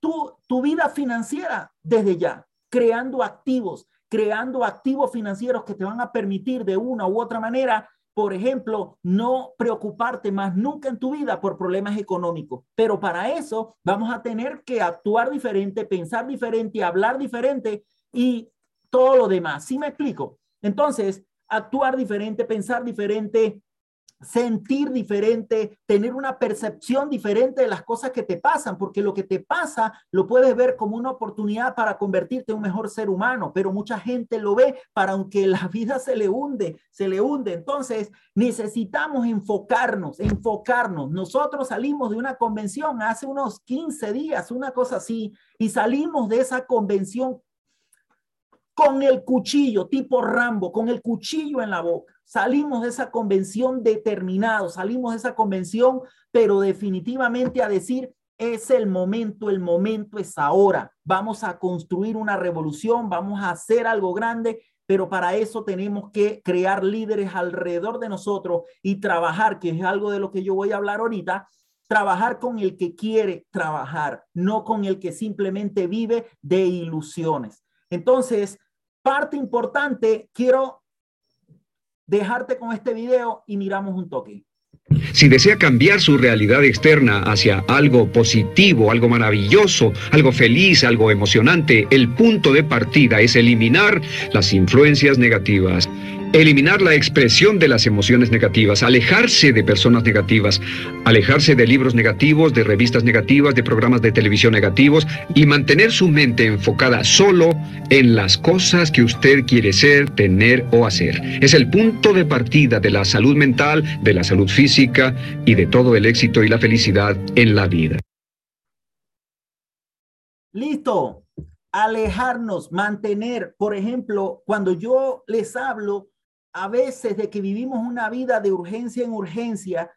tu, 0.00 0.32
tu 0.46 0.60
vida 0.60 0.90
financiera 0.90 1.72
desde 1.82 2.18
ya, 2.18 2.46
creando 2.68 3.22
activos, 3.22 3.88
creando 4.10 4.64
activos 4.64 5.10
financieros 5.10 5.64
que 5.64 5.74
te 5.74 5.84
van 5.84 6.02
a 6.02 6.12
permitir 6.12 6.66
de 6.66 6.76
una 6.76 7.06
u 7.06 7.18
otra 7.18 7.40
manera 7.40 7.88
por 8.14 8.34
ejemplo, 8.34 8.98
no 9.02 9.52
preocuparte 9.56 10.30
más 10.30 10.54
nunca 10.56 10.88
en 10.88 10.98
tu 10.98 11.12
vida 11.12 11.40
por 11.40 11.56
problemas 11.56 11.98
económicos. 11.98 12.64
Pero 12.74 13.00
para 13.00 13.30
eso 13.32 13.76
vamos 13.82 14.12
a 14.12 14.22
tener 14.22 14.62
que 14.64 14.82
actuar 14.82 15.30
diferente, 15.30 15.84
pensar 15.84 16.26
diferente, 16.26 16.84
hablar 16.84 17.18
diferente 17.18 17.84
y 18.12 18.50
todo 18.90 19.16
lo 19.16 19.28
demás. 19.28 19.64
¿Sí 19.64 19.78
me 19.78 19.86
explico? 19.88 20.38
Entonces, 20.60 21.24
actuar 21.48 21.96
diferente, 21.96 22.44
pensar 22.44 22.84
diferente, 22.84 23.62
sentir 24.22 24.90
diferente, 24.90 25.78
tener 25.86 26.14
una 26.14 26.38
percepción 26.38 27.10
diferente 27.10 27.62
de 27.62 27.68
las 27.68 27.82
cosas 27.82 28.12
que 28.12 28.22
te 28.22 28.36
pasan, 28.36 28.78
porque 28.78 29.02
lo 29.02 29.12
que 29.12 29.24
te 29.24 29.40
pasa 29.40 29.92
lo 30.10 30.26
puedes 30.26 30.54
ver 30.54 30.76
como 30.76 30.96
una 30.96 31.10
oportunidad 31.10 31.74
para 31.74 31.98
convertirte 31.98 32.52
en 32.52 32.56
un 32.56 32.62
mejor 32.62 32.88
ser 32.88 33.10
humano, 33.10 33.52
pero 33.52 33.72
mucha 33.72 33.98
gente 33.98 34.38
lo 34.38 34.54
ve 34.54 34.78
para 34.92 35.12
aunque 35.12 35.46
la 35.46 35.68
vida 35.72 35.98
se 35.98 36.16
le 36.16 36.28
hunde, 36.28 36.80
se 36.90 37.08
le 37.08 37.20
hunde. 37.20 37.52
Entonces 37.52 38.10
necesitamos 38.34 39.26
enfocarnos, 39.26 40.20
enfocarnos. 40.20 41.10
Nosotros 41.10 41.68
salimos 41.68 42.10
de 42.10 42.16
una 42.16 42.36
convención 42.36 43.02
hace 43.02 43.26
unos 43.26 43.60
15 43.60 44.12
días, 44.12 44.50
una 44.50 44.70
cosa 44.70 44.96
así, 44.96 45.32
y 45.58 45.68
salimos 45.68 46.28
de 46.28 46.40
esa 46.40 46.64
convención 46.66 47.40
con 48.74 49.02
el 49.02 49.22
cuchillo, 49.24 49.86
tipo 49.86 50.22
Rambo, 50.22 50.72
con 50.72 50.88
el 50.88 51.02
cuchillo 51.02 51.60
en 51.60 51.70
la 51.70 51.80
boca. 51.82 52.11
Salimos 52.24 52.82
de 52.82 52.88
esa 52.88 53.10
convención 53.10 53.82
determinados, 53.82 54.74
salimos 54.74 55.12
de 55.12 55.18
esa 55.18 55.34
convención, 55.34 56.00
pero 56.30 56.60
definitivamente 56.60 57.62
a 57.62 57.68
decir, 57.68 58.12
es 58.38 58.70
el 58.70 58.86
momento, 58.86 59.50
el 59.50 59.60
momento 59.60 60.18
es 60.18 60.36
ahora. 60.38 60.92
Vamos 61.04 61.44
a 61.44 61.58
construir 61.58 62.16
una 62.16 62.36
revolución, 62.36 63.08
vamos 63.08 63.40
a 63.40 63.50
hacer 63.50 63.86
algo 63.86 64.12
grande, 64.14 64.64
pero 64.86 65.08
para 65.08 65.36
eso 65.36 65.64
tenemos 65.64 66.10
que 66.10 66.42
crear 66.42 66.82
líderes 66.82 67.34
alrededor 67.34 67.98
de 67.98 68.08
nosotros 68.08 68.62
y 68.82 68.96
trabajar, 68.96 69.58
que 69.58 69.70
es 69.70 69.82
algo 69.82 70.10
de 70.10 70.18
lo 70.18 70.30
que 70.30 70.42
yo 70.42 70.54
voy 70.54 70.72
a 70.72 70.76
hablar 70.76 71.00
ahorita, 71.00 71.48
trabajar 71.86 72.38
con 72.38 72.58
el 72.58 72.76
que 72.76 72.94
quiere 72.94 73.46
trabajar, 73.50 74.24
no 74.34 74.64
con 74.64 74.84
el 74.84 74.98
que 74.98 75.12
simplemente 75.12 75.86
vive 75.86 76.26
de 76.40 76.64
ilusiones. 76.64 77.64
Entonces, 77.90 78.58
parte 79.02 79.36
importante, 79.36 80.30
quiero 80.32 80.81
dejarte 82.12 82.58
con 82.58 82.72
este 82.72 82.92
video 82.92 83.42
y 83.46 83.56
miramos 83.56 83.94
un 83.94 84.08
toque. 84.08 84.44
Si 85.12 85.28
desea 85.28 85.56
cambiar 85.56 86.00
su 86.00 86.18
realidad 86.18 86.62
externa 86.62 87.22
hacia 87.22 87.64
algo 87.68 88.12
positivo, 88.12 88.90
algo 88.90 89.08
maravilloso, 89.08 89.92
algo 90.10 90.30
feliz, 90.30 90.84
algo 90.84 91.10
emocionante, 91.10 91.86
el 91.90 92.08
punto 92.10 92.52
de 92.52 92.64
partida 92.64 93.20
es 93.20 93.34
eliminar 93.34 94.02
las 94.32 94.52
influencias 94.52 95.16
negativas. 95.16 95.88
Eliminar 96.32 96.80
la 96.80 96.94
expresión 96.94 97.58
de 97.58 97.68
las 97.68 97.86
emociones 97.86 98.30
negativas, 98.30 98.82
alejarse 98.82 99.52
de 99.52 99.62
personas 99.62 100.02
negativas, 100.02 100.62
alejarse 101.04 101.54
de 101.54 101.66
libros 101.66 101.94
negativos, 101.94 102.54
de 102.54 102.64
revistas 102.64 103.04
negativas, 103.04 103.54
de 103.54 103.62
programas 103.62 104.00
de 104.00 104.12
televisión 104.12 104.54
negativos 104.54 105.06
y 105.34 105.44
mantener 105.44 105.92
su 105.92 106.08
mente 106.08 106.46
enfocada 106.46 107.04
solo 107.04 107.54
en 107.90 108.14
las 108.16 108.38
cosas 108.38 108.90
que 108.90 109.02
usted 109.02 109.44
quiere 109.44 109.74
ser, 109.74 110.08
tener 110.08 110.64
o 110.72 110.86
hacer. 110.86 111.20
Es 111.42 111.52
el 111.52 111.68
punto 111.68 112.14
de 112.14 112.24
partida 112.24 112.80
de 112.80 112.90
la 112.90 113.04
salud 113.04 113.36
mental, 113.36 113.84
de 114.02 114.14
la 114.14 114.24
salud 114.24 114.48
física 114.48 115.14
y 115.44 115.54
de 115.54 115.66
todo 115.66 115.96
el 115.96 116.06
éxito 116.06 116.42
y 116.42 116.48
la 116.48 116.58
felicidad 116.58 117.14
en 117.36 117.54
la 117.54 117.66
vida. 117.66 117.98
Listo. 120.54 121.18
Alejarnos, 121.74 122.70
mantener, 122.70 123.54
por 123.58 123.74
ejemplo, 123.74 124.42
cuando 124.44 124.72
yo 124.74 125.24
les 125.26 125.56
hablo 125.56 126.11
a 126.52 126.68
veces 126.68 127.16
de 127.16 127.30
que 127.30 127.40
vivimos 127.40 127.78
una 127.78 128.08
vida 128.10 128.40
de 128.40 128.52
urgencia 128.52 129.04
en 129.04 129.12
urgencia, 129.12 129.90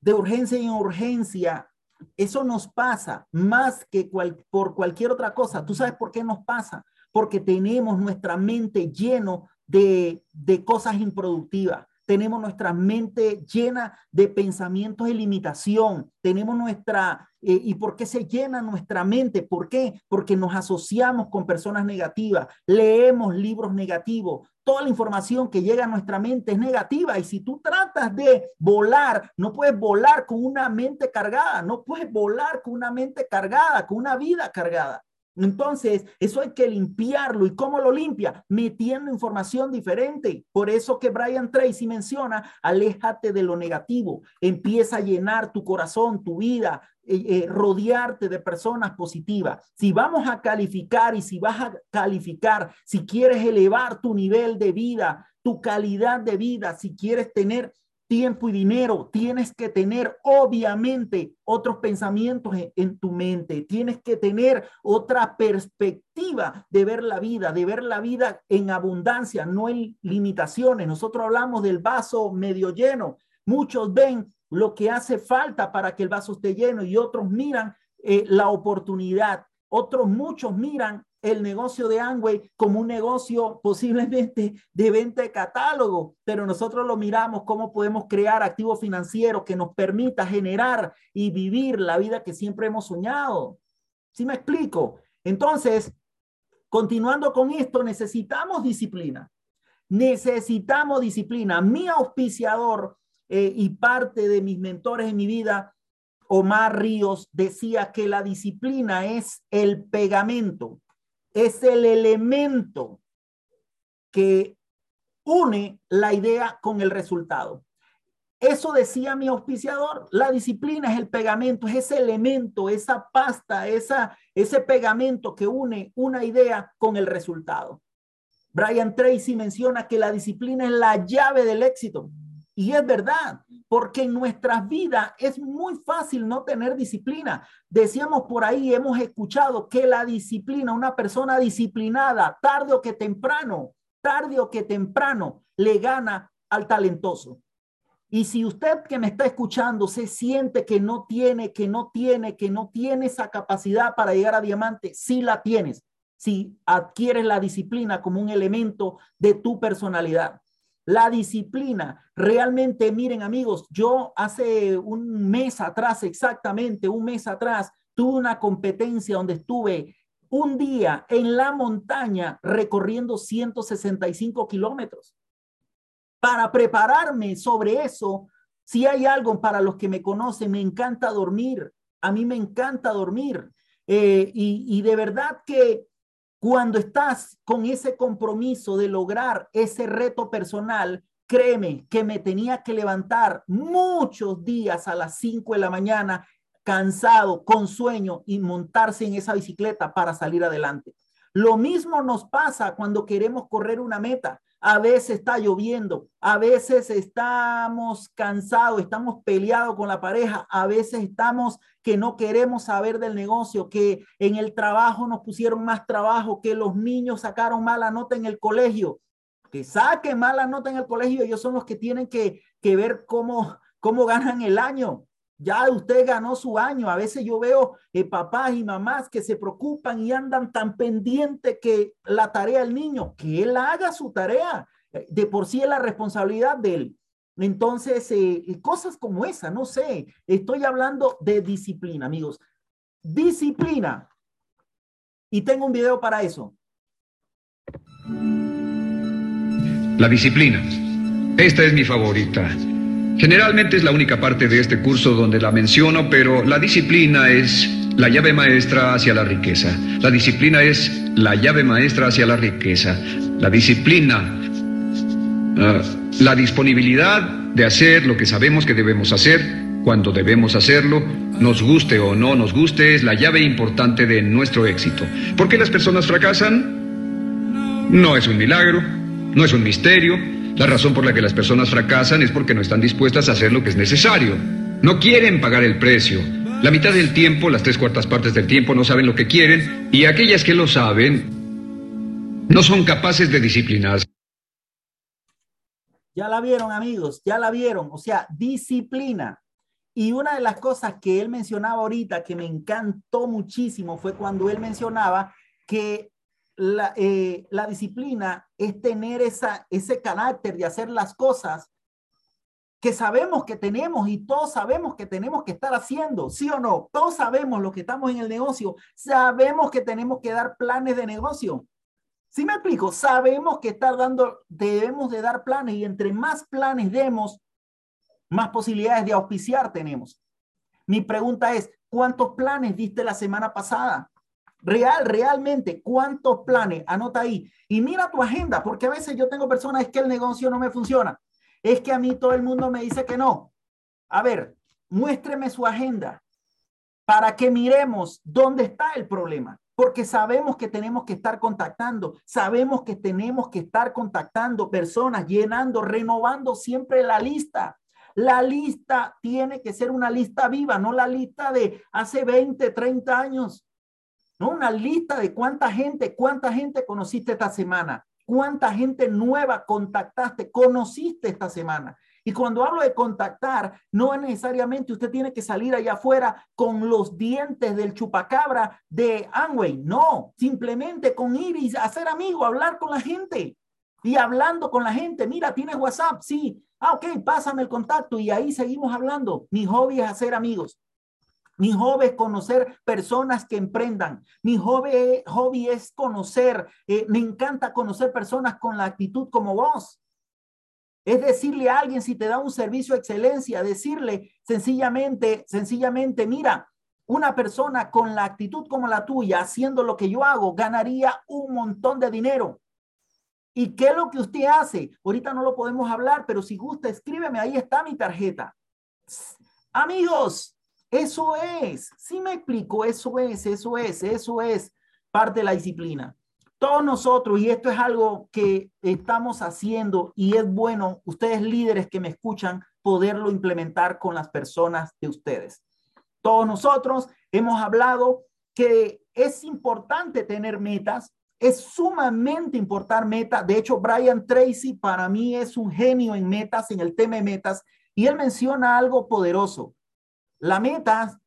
de 0.00 0.14
urgencia 0.14 0.58
en 0.58 0.70
urgencia, 0.70 1.70
eso 2.16 2.44
nos 2.44 2.68
pasa 2.68 3.26
más 3.32 3.86
que 3.90 4.10
por 4.50 4.74
cualquier 4.74 5.10
otra 5.10 5.34
cosa. 5.34 5.64
¿Tú 5.64 5.74
sabes 5.74 5.94
por 5.94 6.10
qué 6.10 6.22
nos 6.22 6.44
pasa? 6.44 6.84
Porque 7.12 7.40
tenemos 7.40 7.98
nuestra 7.98 8.36
mente 8.36 8.90
lleno 8.90 9.48
de, 9.66 10.24
de 10.32 10.64
cosas 10.64 10.96
improductivas 10.96 11.86
tenemos 12.06 12.40
nuestra 12.40 12.72
mente 12.72 13.44
llena 13.52 13.98
de 14.10 14.28
pensamientos 14.28 15.06
de 15.06 15.14
limitación, 15.14 16.10
tenemos 16.22 16.56
nuestra, 16.56 17.28
eh, 17.40 17.60
¿y 17.62 17.74
por 17.74 17.96
qué 17.96 18.06
se 18.06 18.26
llena 18.26 18.62
nuestra 18.62 19.04
mente? 19.04 19.42
¿Por 19.42 19.68
qué? 19.68 20.00
Porque 20.08 20.36
nos 20.36 20.54
asociamos 20.54 21.28
con 21.30 21.46
personas 21.46 21.84
negativas, 21.84 22.48
leemos 22.66 23.34
libros 23.34 23.72
negativos, 23.72 24.48
toda 24.64 24.82
la 24.82 24.88
información 24.88 25.50
que 25.50 25.62
llega 25.62 25.84
a 25.84 25.88
nuestra 25.88 26.18
mente 26.18 26.52
es 26.52 26.58
negativa 26.58 27.18
y 27.18 27.24
si 27.24 27.40
tú 27.40 27.60
tratas 27.62 28.14
de 28.16 28.50
volar, 28.58 29.30
no 29.36 29.52
puedes 29.52 29.78
volar 29.78 30.26
con 30.26 30.44
una 30.44 30.68
mente 30.68 31.10
cargada, 31.10 31.62
no 31.62 31.84
puedes 31.84 32.10
volar 32.10 32.62
con 32.62 32.74
una 32.74 32.90
mente 32.90 33.26
cargada, 33.30 33.86
con 33.86 33.98
una 33.98 34.16
vida 34.16 34.50
cargada. 34.50 35.04
Entonces, 35.36 36.04
eso 36.20 36.40
hay 36.40 36.52
que 36.52 36.68
limpiarlo. 36.68 37.46
¿Y 37.46 37.54
cómo 37.54 37.80
lo 37.80 37.90
limpia? 37.90 38.44
Metiendo 38.48 39.10
información 39.10 39.70
diferente. 39.72 40.44
Por 40.52 40.70
eso 40.70 40.98
que 40.98 41.10
Brian 41.10 41.50
Tracy 41.50 41.86
menciona, 41.86 42.52
aléjate 42.62 43.32
de 43.32 43.42
lo 43.42 43.56
negativo, 43.56 44.22
empieza 44.40 44.96
a 44.96 45.00
llenar 45.00 45.52
tu 45.52 45.64
corazón, 45.64 46.22
tu 46.22 46.38
vida, 46.38 46.82
eh, 47.06 47.24
eh, 47.28 47.46
rodearte 47.48 48.28
de 48.28 48.38
personas 48.38 48.92
positivas. 48.92 49.58
Si 49.74 49.92
vamos 49.92 50.26
a 50.28 50.40
calificar 50.40 51.14
y 51.14 51.20
si 51.20 51.38
vas 51.38 51.60
a 51.60 51.74
calificar, 51.90 52.74
si 52.84 53.04
quieres 53.04 53.44
elevar 53.44 54.00
tu 54.00 54.14
nivel 54.14 54.58
de 54.58 54.72
vida, 54.72 55.28
tu 55.42 55.60
calidad 55.60 56.20
de 56.20 56.38
vida, 56.38 56.76
si 56.78 56.96
quieres 56.96 57.30
tener 57.34 57.72
tiempo 58.06 58.48
y 58.48 58.52
dinero, 58.52 59.08
tienes 59.12 59.54
que 59.54 59.68
tener 59.68 60.18
obviamente 60.22 61.34
otros 61.44 61.78
pensamientos 61.78 62.54
en, 62.76 62.98
tu 62.98 63.10
mente, 63.10 63.62
tienes 63.62 64.02
que 64.02 64.16
tener 64.16 64.68
otra 64.82 65.36
perspectiva 65.36 66.66
de 66.70 66.84
ver 66.84 67.02
la 67.02 67.20
vida, 67.20 67.52
de 67.52 67.64
ver 67.64 67.82
la 67.82 68.00
vida 68.00 68.42
en 68.48 68.70
abundancia, 68.70 69.46
no 69.46 69.68
en 69.68 69.96
limitaciones. 70.02 70.86
Nosotros 70.86 71.24
hablamos 71.24 71.62
del 71.62 71.78
vaso 71.78 72.32
medio 72.32 72.70
lleno. 72.70 73.18
Muchos 73.46 73.92
ven 73.92 74.32
lo 74.50 74.74
que 74.74 74.90
hace 74.90 75.18
falta 75.18 75.72
para 75.72 75.94
que 75.96 76.02
el 76.02 76.08
vaso 76.08 76.32
esté 76.32 76.54
lleno 76.54 76.84
y 76.84 76.96
otros 76.96 77.28
miran 77.28 77.74
eh, 78.02 78.24
la 78.28 78.48
oportunidad. 78.48 79.46
Otros 79.68 80.08
muchos 80.08 80.56
miran 80.56 81.04
el 81.24 81.42
negocio 81.42 81.88
de 81.88 82.00
Amway 82.00 82.52
como 82.54 82.80
un 82.80 82.86
negocio 82.86 83.58
posiblemente 83.62 84.54
de 84.74 84.90
venta 84.90 85.22
de 85.22 85.32
catálogo, 85.32 86.16
pero 86.22 86.44
nosotros 86.44 86.86
lo 86.86 86.98
miramos 86.98 87.44
cómo 87.44 87.72
podemos 87.72 88.04
crear 88.10 88.42
activos 88.42 88.78
financieros 88.78 89.42
que 89.42 89.56
nos 89.56 89.74
permita 89.74 90.26
generar 90.26 90.94
y 91.14 91.30
vivir 91.30 91.80
la 91.80 91.96
vida 91.96 92.22
que 92.22 92.34
siempre 92.34 92.66
hemos 92.66 92.88
soñado. 92.88 93.58
¿Sí 94.12 94.26
me 94.26 94.34
explico? 94.34 94.96
Entonces, 95.24 95.94
continuando 96.68 97.32
con 97.32 97.50
esto, 97.52 97.82
necesitamos 97.82 98.62
disciplina. 98.62 99.32
Necesitamos 99.88 101.00
disciplina. 101.00 101.62
Mi 101.62 101.88
auspiciador 101.88 102.98
eh, 103.30 103.50
y 103.56 103.70
parte 103.70 104.28
de 104.28 104.42
mis 104.42 104.58
mentores 104.58 105.08
en 105.08 105.16
mi 105.16 105.26
vida, 105.26 105.74
Omar 106.28 106.78
Ríos, 106.78 107.30
decía 107.32 107.92
que 107.92 108.08
la 108.08 108.22
disciplina 108.22 109.06
es 109.06 109.42
el 109.50 109.84
pegamento, 109.84 110.80
es 111.34 111.62
el 111.64 111.84
elemento 111.84 113.00
que 114.12 114.56
une 115.24 115.80
la 115.88 116.14
idea 116.14 116.58
con 116.62 116.80
el 116.80 116.90
resultado. 116.90 117.64
Eso 118.38 118.72
decía 118.72 119.16
mi 119.16 119.26
auspiciador. 119.26 120.06
La 120.10 120.30
disciplina 120.30 120.92
es 120.92 120.98
el 120.98 121.08
pegamento, 121.08 121.66
es 121.66 121.76
ese 121.76 121.98
elemento, 121.98 122.68
esa 122.68 123.08
pasta, 123.12 123.66
esa, 123.68 124.16
ese 124.34 124.60
pegamento 124.60 125.34
que 125.34 125.46
une 125.46 125.92
una 125.96 126.24
idea 126.24 126.72
con 126.78 126.96
el 126.96 127.06
resultado. 127.06 127.82
Brian 128.52 128.94
Tracy 128.94 129.34
menciona 129.34 129.88
que 129.88 129.98
la 129.98 130.12
disciplina 130.12 130.64
es 130.64 130.70
la 130.70 131.04
llave 131.04 131.44
del 131.44 131.62
éxito. 131.62 132.10
Y 132.56 132.72
es 132.72 132.86
verdad, 132.86 133.40
porque 133.68 134.02
en 134.02 134.14
nuestras 134.14 134.68
vidas 134.68 135.12
es 135.18 135.38
muy 135.38 135.74
fácil 135.84 136.28
no 136.28 136.44
tener 136.44 136.76
disciplina. 136.76 137.46
Decíamos 137.68 138.22
por 138.28 138.44
ahí, 138.44 138.72
hemos 138.72 138.98
escuchado 138.98 139.68
que 139.68 139.86
la 139.86 140.04
disciplina, 140.04 140.72
una 140.72 140.94
persona 140.94 141.38
disciplinada, 141.38 142.38
tarde 142.40 142.72
o 142.72 142.80
que 142.80 142.92
temprano, 142.92 143.72
tarde 144.00 144.38
o 144.38 144.50
que 144.50 144.62
temprano, 144.62 145.42
le 145.56 145.78
gana 145.78 146.30
al 146.48 146.68
talentoso. 146.68 147.40
Y 148.08 148.26
si 148.26 148.44
usted 148.44 148.84
que 148.84 149.00
me 149.00 149.08
está 149.08 149.26
escuchando 149.26 149.88
se 149.88 150.06
siente 150.06 150.64
que 150.64 150.78
no 150.78 151.04
tiene, 151.08 151.52
que 151.52 151.66
no 151.66 151.90
tiene, 151.92 152.36
que 152.36 152.48
no 152.48 152.70
tiene 152.72 153.06
esa 153.06 153.28
capacidad 153.28 153.96
para 153.96 154.14
llegar 154.14 154.36
a 154.36 154.40
diamante, 154.40 154.92
sí 154.94 155.20
la 155.20 155.42
tienes. 155.42 155.84
Si 156.16 156.56
adquieres 156.64 157.24
la 157.24 157.40
disciplina 157.40 158.00
como 158.00 158.20
un 158.20 158.28
elemento 158.28 158.98
de 159.18 159.34
tu 159.34 159.58
personalidad. 159.58 160.40
La 160.86 161.08
disciplina, 161.08 162.10
realmente, 162.14 162.92
miren 162.92 163.22
amigos, 163.22 163.66
yo 163.70 164.12
hace 164.16 164.76
un 164.76 165.30
mes 165.30 165.60
atrás, 165.60 166.02
exactamente 166.02 166.88
un 166.88 167.04
mes 167.04 167.26
atrás, 167.26 167.72
tuve 167.94 168.18
una 168.18 168.38
competencia 168.38 169.16
donde 169.16 169.34
estuve 169.34 169.96
un 170.28 170.58
día 170.58 171.06
en 171.08 171.36
la 171.36 171.52
montaña 171.52 172.38
recorriendo 172.42 173.16
165 173.16 174.46
kilómetros. 174.46 175.14
Para 176.20 176.50
prepararme 176.50 177.36
sobre 177.36 177.84
eso, 177.84 178.28
si 178.64 178.86
hay 178.86 179.06
algo 179.06 179.40
para 179.40 179.60
los 179.60 179.76
que 179.76 179.88
me 179.88 180.02
conocen, 180.02 180.50
me 180.50 180.60
encanta 180.60 181.10
dormir. 181.10 181.72
A 182.00 182.12
mí 182.12 182.24
me 182.24 182.34
encanta 182.34 182.92
dormir. 182.92 183.50
Eh, 183.86 184.30
y, 184.34 184.64
y 184.66 184.82
de 184.82 184.96
verdad 184.96 185.42
que 185.46 185.86
cuando 186.44 186.78
estás 186.78 187.38
con 187.42 187.64
ese 187.64 187.96
compromiso 187.96 188.76
de 188.76 188.86
lograr 188.86 189.48
ese 189.54 189.86
reto 189.86 190.30
personal, 190.30 191.02
créeme 191.26 191.86
que 191.88 192.04
me 192.04 192.18
tenía 192.18 192.62
que 192.62 192.74
levantar 192.74 193.44
muchos 193.46 194.44
días 194.44 194.86
a 194.86 194.94
las 194.94 195.16
5 195.20 195.54
de 195.54 195.58
la 195.58 195.70
mañana, 195.70 196.28
cansado, 196.62 197.46
con 197.46 197.66
sueño, 197.66 198.24
y 198.26 198.40
montarse 198.40 199.06
en 199.06 199.14
esa 199.14 199.32
bicicleta 199.32 199.94
para 199.94 200.12
salir 200.12 200.44
adelante. 200.44 200.94
Lo 201.32 201.56
mismo 201.56 202.02
nos 202.02 202.26
pasa 202.26 202.74
cuando 202.74 203.06
queremos 203.06 203.48
correr 203.48 203.80
una 203.80 203.98
meta 203.98 204.42
a 204.66 204.78
veces 204.78 205.18
está 205.18 205.36
lloviendo, 205.36 206.08
a 206.22 206.38
veces 206.38 206.88
estamos 206.88 208.08
cansados, 208.08 208.80
estamos 208.80 209.22
peleados 209.22 209.76
con 209.76 209.88
la 209.88 210.00
pareja, 210.00 210.46
a 210.48 210.66
veces 210.66 211.02
estamos 211.02 211.58
que 211.82 211.98
no 211.98 212.16
queremos 212.16 212.64
saber 212.64 212.98
del 212.98 213.14
negocio, 213.14 213.68
que 213.68 214.06
en 214.18 214.36
el 214.36 214.54
trabajo 214.54 215.06
nos 215.06 215.20
pusieron 215.20 215.62
más 215.66 215.86
trabajo, 215.86 216.40
que 216.40 216.54
los 216.54 216.74
niños 216.74 217.20
sacaron 217.20 217.62
mala 217.62 217.90
nota 217.90 218.16
en 218.16 218.24
el 218.24 218.38
colegio, 218.38 219.00
que 219.52 219.64
saquen 219.64 220.18
mala 220.18 220.46
nota 220.46 220.70
en 220.70 220.78
el 220.78 220.86
colegio, 220.86 221.22
ellos 221.22 221.42
son 221.42 221.52
los 221.52 221.66
que 221.66 221.76
tienen 221.76 222.06
que, 222.06 222.40
que 222.62 222.74
ver 222.74 223.04
cómo, 223.06 223.58
cómo 223.80 224.06
ganan 224.06 224.40
el 224.40 224.56
año. 224.56 225.04
Ya 225.38 225.68
usted 225.70 226.06
ganó 226.06 226.36
su 226.36 226.58
año. 226.58 226.88
A 226.88 226.96
veces 226.96 227.24
yo 227.24 227.38
veo 227.38 227.76
eh, 227.92 228.04
papás 228.04 228.52
y 228.54 228.64
mamás 228.64 229.08
que 229.08 229.22
se 229.22 229.36
preocupan 229.36 230.00
y 230.00 230.12
andan 230.12 230.52
tan 230.52 230.76
pendientes 230.76 231.58
que 231.60 231.94
la 232.04 232.30
tarea 232.32 232.60
del 232.60 232.74
niño, 232.74 233.14
que 233.16 233.42
él 233.42 233.56
haga 233.56 233.92
su 233.92 234.12
tarea. 234.12 234.68
Eh, 234.92 235.06
de 235.10 235.26
por 235.26 235.46
sí 235.46 235.60
es 235.60 235.68
la 235.68 235.78
responsabilidad 235.78 236.56
de 236.56 236.74
él. 236.74 236.98
Entonces, 237.36 238.10
eh, 238.12 238.44
cosas 238.62 238.96
como 238.96 239.24
esa, 239.24 239.50
no 239.50 239.64
sé, 239.64 240.06
estoy 240.26 240.64
hablando 240.64 241.18
de 241.20 241.40
disciplina, 241.40 242.06
amigos. 242.06 242.38
Disciplina. 243.02 244.08
Y 245.30 245.42
tengo 245.42 245.66
un 245.66 245.72
video 245.72 246.00
para 246.00 246.22
eso. 246.22 246.54
La 249.98 250.08
disciplina. 250.08 250.62
Esta 251.36 251.64
es 251.64 251.72
mi 251.72 251.82
favorita. 251.82 252.48
Generalmente 253.18 253.76
es 253.76 253.84
la 253.84 253.92
única 253.92 254.18
parte 254.18 254.48
de 254.48 254.60
este 254.60 254.80
curso 254.80 255.12
donde 255.12 255.40
la 255.40 255.52
menciono, 255.52 256.10
pero 256.10 256.44
la 256.44 256.58
disciplina 256.58 257.30
es 257.30 257.70
la 257.96 258.08
llave 258.08 258.32
maestra 258.32 258.94
hacia 258.94 259.14
la 259.14 259.24
riqueza. 259.24 259.76
La 260.00 260.10
disciplina 260.10 260.62
es 260.62 260.90
la 261.14 261.34
llave 261.36 261.62
maestra 261.62 262.08
hacia 262.08 262.26
la 262.26 262.36
riqueza. 262.36 262.98
La 263.38 263.50
disciplina, 263.50 264.22
ah, 265.58 265.82
la 266.20 266.34
disponibilidad 266.34 267.22
de 267.22 267.64
hacer 267.64 268.04
lo 268.04 268.16
que 268.16 268.26
sabemos 268.26 268.66
que 268.66 268.74
debemos 268.74 269.12
hacer 269.12 269.64
cuando 269.84 270.12
debemos 270.12 270.56
hacerlo, 270.56 271.04
nos 271.38 271.62
guste 271.62 271.98
o 271.98 272.14
no 272.14 272.34
nos 272.34 272.52
guste, 272.52 272.94
es 272.94 273.04
la 273.04 273.14
llave 273.14 273.40
importante 273.40 274.06
de 274.06 274.22
nuestro 274.22 274.66
éxito. 274.66 275.04
¿Por 275.36 275.48
qué 275.48 275.58
las 275.58 275.70
personas 275.70 276.06
fracasan? 276.06 277.90
No 277.90 278.16
es 278.16 278.26
un 278.26 278.38
milagro, 278.38 278.82
no 279.34 279.44
es 279.44 279.52
un 279.52 279.62
misterio, 279.62 280.18
la 280.56 280.66
razón 280.66 280.94
por 280.94 281.04
la 281.04 281.12
que 281.12 281.20
las 281.20 281.34
personas 281.34 281.68
fracasan 281.68 282.22
es 282.22 282.30
porque 282.30 282.54
no 282.54 282.60
están 282.60 282.80
dispuestas 282.80 283.28
a 283.28 283.32
hacer 283.32 283.52
lo 283.52 283.64
que 283.64 283.70
es 283.70 283.76
necesario. 283.76 284.36
No 284.82 285.00
quieren 285.00 285.40
pagar 285.40 285.64
el 285.64 285.80
precio. 285.80 286.20
La 286.62 286.70
mitad 286.70 286.92
del 286.92 287.12
tiempo, 287.12 287.50
las 287.50 287.64
tres 287.64 287.76
cuartas 287.76 288.06
partes 288.06 288.34
del 288.34 288.46
tiempo, 288.46 288.72
no 288.72 288.84
saben 288.84 289.04
lo 289.04 289.16
que 289.16 289.26
quieren 289.26 289.88
y 289.90 290.04
aquellas 290.04 290.44
que 290.44 290.54
lo 290.54 290.68
saben 290.68 292.46
no 292.48 292.62
son 292.62 292.84
capaces 292.84 293.32
de 293.32 293.40
disciplinarse. 293.40 294.06
Ya 296.14 296.28
la 296.28 296.40
vieron, 296.40 296.70
amigos, 296.70 297.22
ya 297.24 297.36
la 297.38 297.50
vieron. 297.50 297.88
O 297.90 297.98
sea, 297.98 298.28
disciplina. 298.30 299.42
Y 299.92 300.12
una 300.12 300.36
de 300.36 300.40
las 300.40 300.60
cosas 300.60 300.94
que 301.00 301.20
él 301.20 301.28
mencionaba 301.28 301.82
ahorita 301.82 302.22
que 302.22 302.36
me 302.36 302.46
encantó 302.46 303.26
muchísimo 303.26 303.98
fue 303.98 304.14
cuando 304.14 304.48
él 304.48 304.60
mencionaba 304.60 305.34
que 305.66 306.12
la, 306.56 306.92
eh, 306.96 307.46
la, 307.50 307.66
disciplina 307.66 308.48
es 308.56 308.80
tener 308.80 309.22
esa, 309.22 309.66
ese 309.70 310.00
carácter 310.00 310.56
de 310.56 310.64
hacer 310.64 310.88
las 310.88 311.14
cosas 311.14 311.70
que 312.80 312.92
sabemos 312.92 313.44
que 313.44 313.56
tenemos 313.56 314.08
y 314.08 314.18
todos 314.18 314.52
sabemos 314.52 314.94
que 314.94 315.06
tenemos 315.06 315.42
que 315.44 315.52
estar 315.52 315.74
haciendo, 315.74 316.28
¿sí 316.28 316.50
o 316.50 316.60
no? 316.60 316.90
Todos 316.92 317.14
sabemos 317.14 317.62
lo 317.62 317.72
que 317.72 317.80
estamos 317.80 318.10
en 318.10 318.18
el 318.18 318.28
negocio, 318.28 318.76
sabemos 318.94 319.70
que 319.70 319.80
tenemos 319.80 320.20
que 320.22 320.32
dar 320.32 320.56
planes 320.58 320.94
de 320.96 321.06
negocio. 321.06 321.66
¿Sí 322.28 322.44
me 322.44 322.52
explico? 322.52 322.92
Sabemos 322.92 323.60
que 323.60 323.68
estar 323.68 323.96
dando, 323.96 324.40
debemos 324.48 325.10
de 325.10 325.22
dar 325.22 325.44
planes 325.44 325.76
y 325.76 325.84
entre 325.84 326.12
más 326.12 326.44
planes 326.44 326.92
demos, 326.92 327.40
más 328.28 328.50
posibilidades 328.50 329.06
de 329.06 329.12
auspiciar 329.12 329.72
tenemos. 329.72 330.20
Mi 330.86 331.00
pregunta 331.00 331.54
es, 331.54 331.70
¿cuántos 331.88 332.34
planes 332.34 332.76
diste 332.76 333.02
la 333.02 333.14
semana 333.14 333.54
pasada? 333.54 334.10
Real, 334.64 335.04
realmente, 335.04 335.82
¿cuántos 335.82 336.40
planes? 336.40 336.84
Anota 336.86 337.20
ahí. 337.20 337.50
Y 337.68 337.82
mira 337.82 338.10
tu 338.10 338.22
agenda, 338.22 338.62
porque 338.62 338.86
a 338.86 338.90
veces 338.90 339.14
yo 339.14 339.28
tengo 339.28 339.46
personas, 339.46 339.82
es 339.82 339.88
que 339.88 339.98
el 339.98 340.08
negocio 340.08 340.48
no 340.48 340.58
me 340.58 340.70
funciona. 340.70 341.20
Es 341.62 341.82
que 341.82 341.92
a 341.92 341.98
mí 341.98 342.14
todo 342.16 342.32
el 342.32 342.42
mundo 342.42 342.70
me 342.70 342.80
dice 342.80 343.04
que 343.04 343.18
no. 343.18 343.52
A 344.08 344.22
ver, 344.22 344.56
muéstreme 344.88 345.50
su 345.50 345.66
agenda 345.66 346.22
para 347.04 347.36
que 347.36 347.50
miremos 347.50 348.22
dónde 348.24 348.64
está 348.64 348.92
el 348.96 349.06
problema. 349.06 349.60
Porque 349.74 350.04
sabemos 350.04 350.56
que 350.56 350.68
tenemos 350.68 351.04
que 351.04 351.14
estar 351.14 351.38
contactando, 351.40 352.14
sabemos 352.24 352.84
que 352.84 352.96
tenemos 352.96 353.50
que 353.50 353.58
estar 353.58 353.92
contactando 353.92 354.70
personas, 354.70 355.26
llenando, 355.26 355.82
renovando 355.82 356.54
siempre 356.54 357.02
la 357.02 357.18
lista. 357.18 357.78
La 358.14 358.40
lista 358.40 359.16
tiene 359.20 359.60
que 359.60 359.72
ser 359.72 359.90
una 359.90 360.10
lista 360.10 360.48
viva, 360.48 360.78
no 360.78 360.92
la 360.92 361.08
lista 361.08 361.50
de 361.50 361.82
hace 361.90 362.24
20, 362.24 362.70
30 362.70 363.18
años. 363.18 363.63
¿No? 364.38 364.50
Una 364.50 364.70
lista 364.70 365.18
de 365.18 365.32
cuánta 365.32 365.70
gente, 365.70 366.14
cuánta 366.14 366.52
gente 366.52 366.84
conociste 366.86 367.32
esta 367.32 367.50
semana, 367.50 368.06
cuánta 368.24 368.72
gente 368.72 369.08
nueva 369.08 369.64
contactaste, 369.64 370.50
conociste 370.50 371.28
esta 371.28 371.48
semana. 371.50 371.96
Y 372.26 372.32
cuando 372.32 372.64
hablo 372.64 372.80
de 372.80 372.94
contactar, 372.94 373.78
no 373.92 374.14
es 374.14 374.20
necesariamente 374.20 374.94
usted 374.94 375.10
tiene 375.10 375.32
que 375.32 375.42
salir 375.42 375.74
allá 375.74 375.92
afuera 375.92 376.46
con 376.54 376.88
los 376.88 377.18
dientes 377.18 377.76
del 377.76 377.92
chupacabra 377.92 378.80
de 378.88 379.28
Amway. 379.30 379.76
No, 379.76 380.32
simplemente 380.38 381.14
con 381.14 381.36
ir 381.36 381.56
y 381.56 381.76
hacer 381.76 382.08
amigo, 382.08 382.46
hablar 382.46 382.78
con 382.78 382.90
la 382.90 383.00
gente. 383.00 383.58
Y 384.02 384.16
hablando 384.16 384.70
con 384.70 384.84
la 384.84 384.92
gente, 384.92 385.26
mira, 385.26 385.54
tienes 385.54 385.76
WhatsApp, 385.76 386.22
sí. 386.22 386.62
Ah, 386.80 386.92
ok, 386.92 387.22
pásame 387.24 387.62
el 387.62 387.68
contacto 387.68 388.18
y 388.18 388.30
ahí 388.30 388.52
seguimos 388.52 388.94
hablando. 388.94 389.46
Mi 389.50 389.66
hobby 389.66 390.00
es 390.00 390.10
hacer 390.10 390.34
amigos. 390.34 390.78
Mi 391.56 391.72
hobby 391.72 392.06
es 392.06 392.12
conocer 392.14 392.78
personas 392.84 393.46
que 393.46 393.56
emprendan. 393.56 394.24
Mi 394.42 394.56
hobby, 394.56 395.22
hobby 395.26 395.68
es 395.68 395.92
conocer, 395.92 396.66
eh, 396.86 397.06
me 397.08 397.18
encanta 397.18 397.72
conocer 397.72 398.12
personas 398.12 398.58
con 398.58 398.76
la 398.76 398.84
actitud 398.84 399.28
como 399.30 399.54
vos. 399.54 400.00
Es 401.04 401.20
decirle 401.20 401.68
a 401.68 401.80
alguien 401.80 402.00
si 402.00 402.14
te 402.14 402.26
da 402.26 402.38
un 402.38 402.50
servicio 402.50 402.94
de 402.94 403.00
excelencia, 403.00 403.62
decirle 403.62 404.32
sencillamente, 404.42 405.44
sencillamente, 405.46 406.26
mira, 406.26 406.70
una 407.06 407.34
persona 407.34 407.90
con 407.90 408.14
la 408.14 408.24
actitud 408.24 408.66
como 408.68 408.88
la 408.88 409.04
tuya, 409.04 409.40
haciendo 409.40 409.82
lo 409.82 409.96
que 409.96 410.08
yo 410.08 410.24
hago, 410.24 410.54
ganaría 410.54 411.22
un 411.28 411.52
montón 411.52 412.00
de 412.00 412.10
dinero. 412.10 412.60
¿Y 413.54 413.76
qué 413.76 413.88
es 413.88 413.96
lo 413.96 414.10
que 414.10 414.18
usted 414.18 414.46
hace? 414.46 414.90
Ahorita 415.04 415.34
no 415.34 415.42
lo 415.42 415.54
podemos 415.54 415.90
hablar, 415.90 416.24
pero 416.26 416.42
si 416.42 416.56
gusta, 416.56 416.88
escríbeme, 416.88 417.38
ahí 417.38 417.56
está 417.56 417.82
mi 417.82 417.94
tarjeta. 417.96 418.56
Amigos, 419.72 420.53
eso 420.94 421.34
es, 421.36 421.90
si 421.98 422.20
me 422.20 422.34
explico, 422.34 422.84
eso 422.84 423.18
es, 423.18 423.46
eso 423.46 423.76
es, 423.76 424.02
eso 424.02 424.40
es 424.40 424.72
parte 425.10 425.40
de 425.40 425.44
la 425.44 425.52
disciplina. 425.52 426.16
Todos 426.58 426.84
nosotros, 426.84 427.40
y 427.40 427.50
esto 427.50 427.70
es 427.70 427.78
algo 427.78 428.28
que 428.30 428.70
estamos 428.80 429.42
haciendo 429.42 430.12
y 430.14 430.36
es 430.36 430.46
bueno, 430.46 431.02
ustedes 431.04 431.42
líderes 431.42 431.88
que 431.88 432.00
me 432.00 432.08
escuchan, 432.08 432.64
poderlo 432.80 433.30
implementar 433.30 433.98
con 433.98 434.14
las 434.14 434.28
personas 434.28 434.92
de 435.00 435.08
ustedes. 435.08 435.62
Todos 436.22 436.46
nosotros 436.46 437.08
hemos 437.32 437.60
hablado 437.60 438.24
que 438.54 439.02
es 439.14 439.42
importante 439.42 440.22
tener 440.22 440.60
metas, 440.60 441.12
es 441.40 441.60
sumamente 441.60 442.56
importante 442.56 443.08
metas. 443.08 443.46
De 443.46 443.58
hecho, 443.58 443.80
Brian 443.80 444.26
Tracy 444.26 444.74
para 444.74 445.08
mí 445.08 445.34
es 445.34 445.56
un 445.56 445.70
genio 445.70 446.14
en 446.14 446.28
metas, 446.28 446.70
en 446.70 446.80
el 446.80 446.94
tema 446.94 447.16
de 447.16 447.22
metas, 447.22 447.62
y 447.94 448.06
él 448.06 448.16
menciona 448.16 448.78
algo 448.78 449.08
poderoso. 449.08 449.74
La 450.44 450.60
meta, 450.60 451.22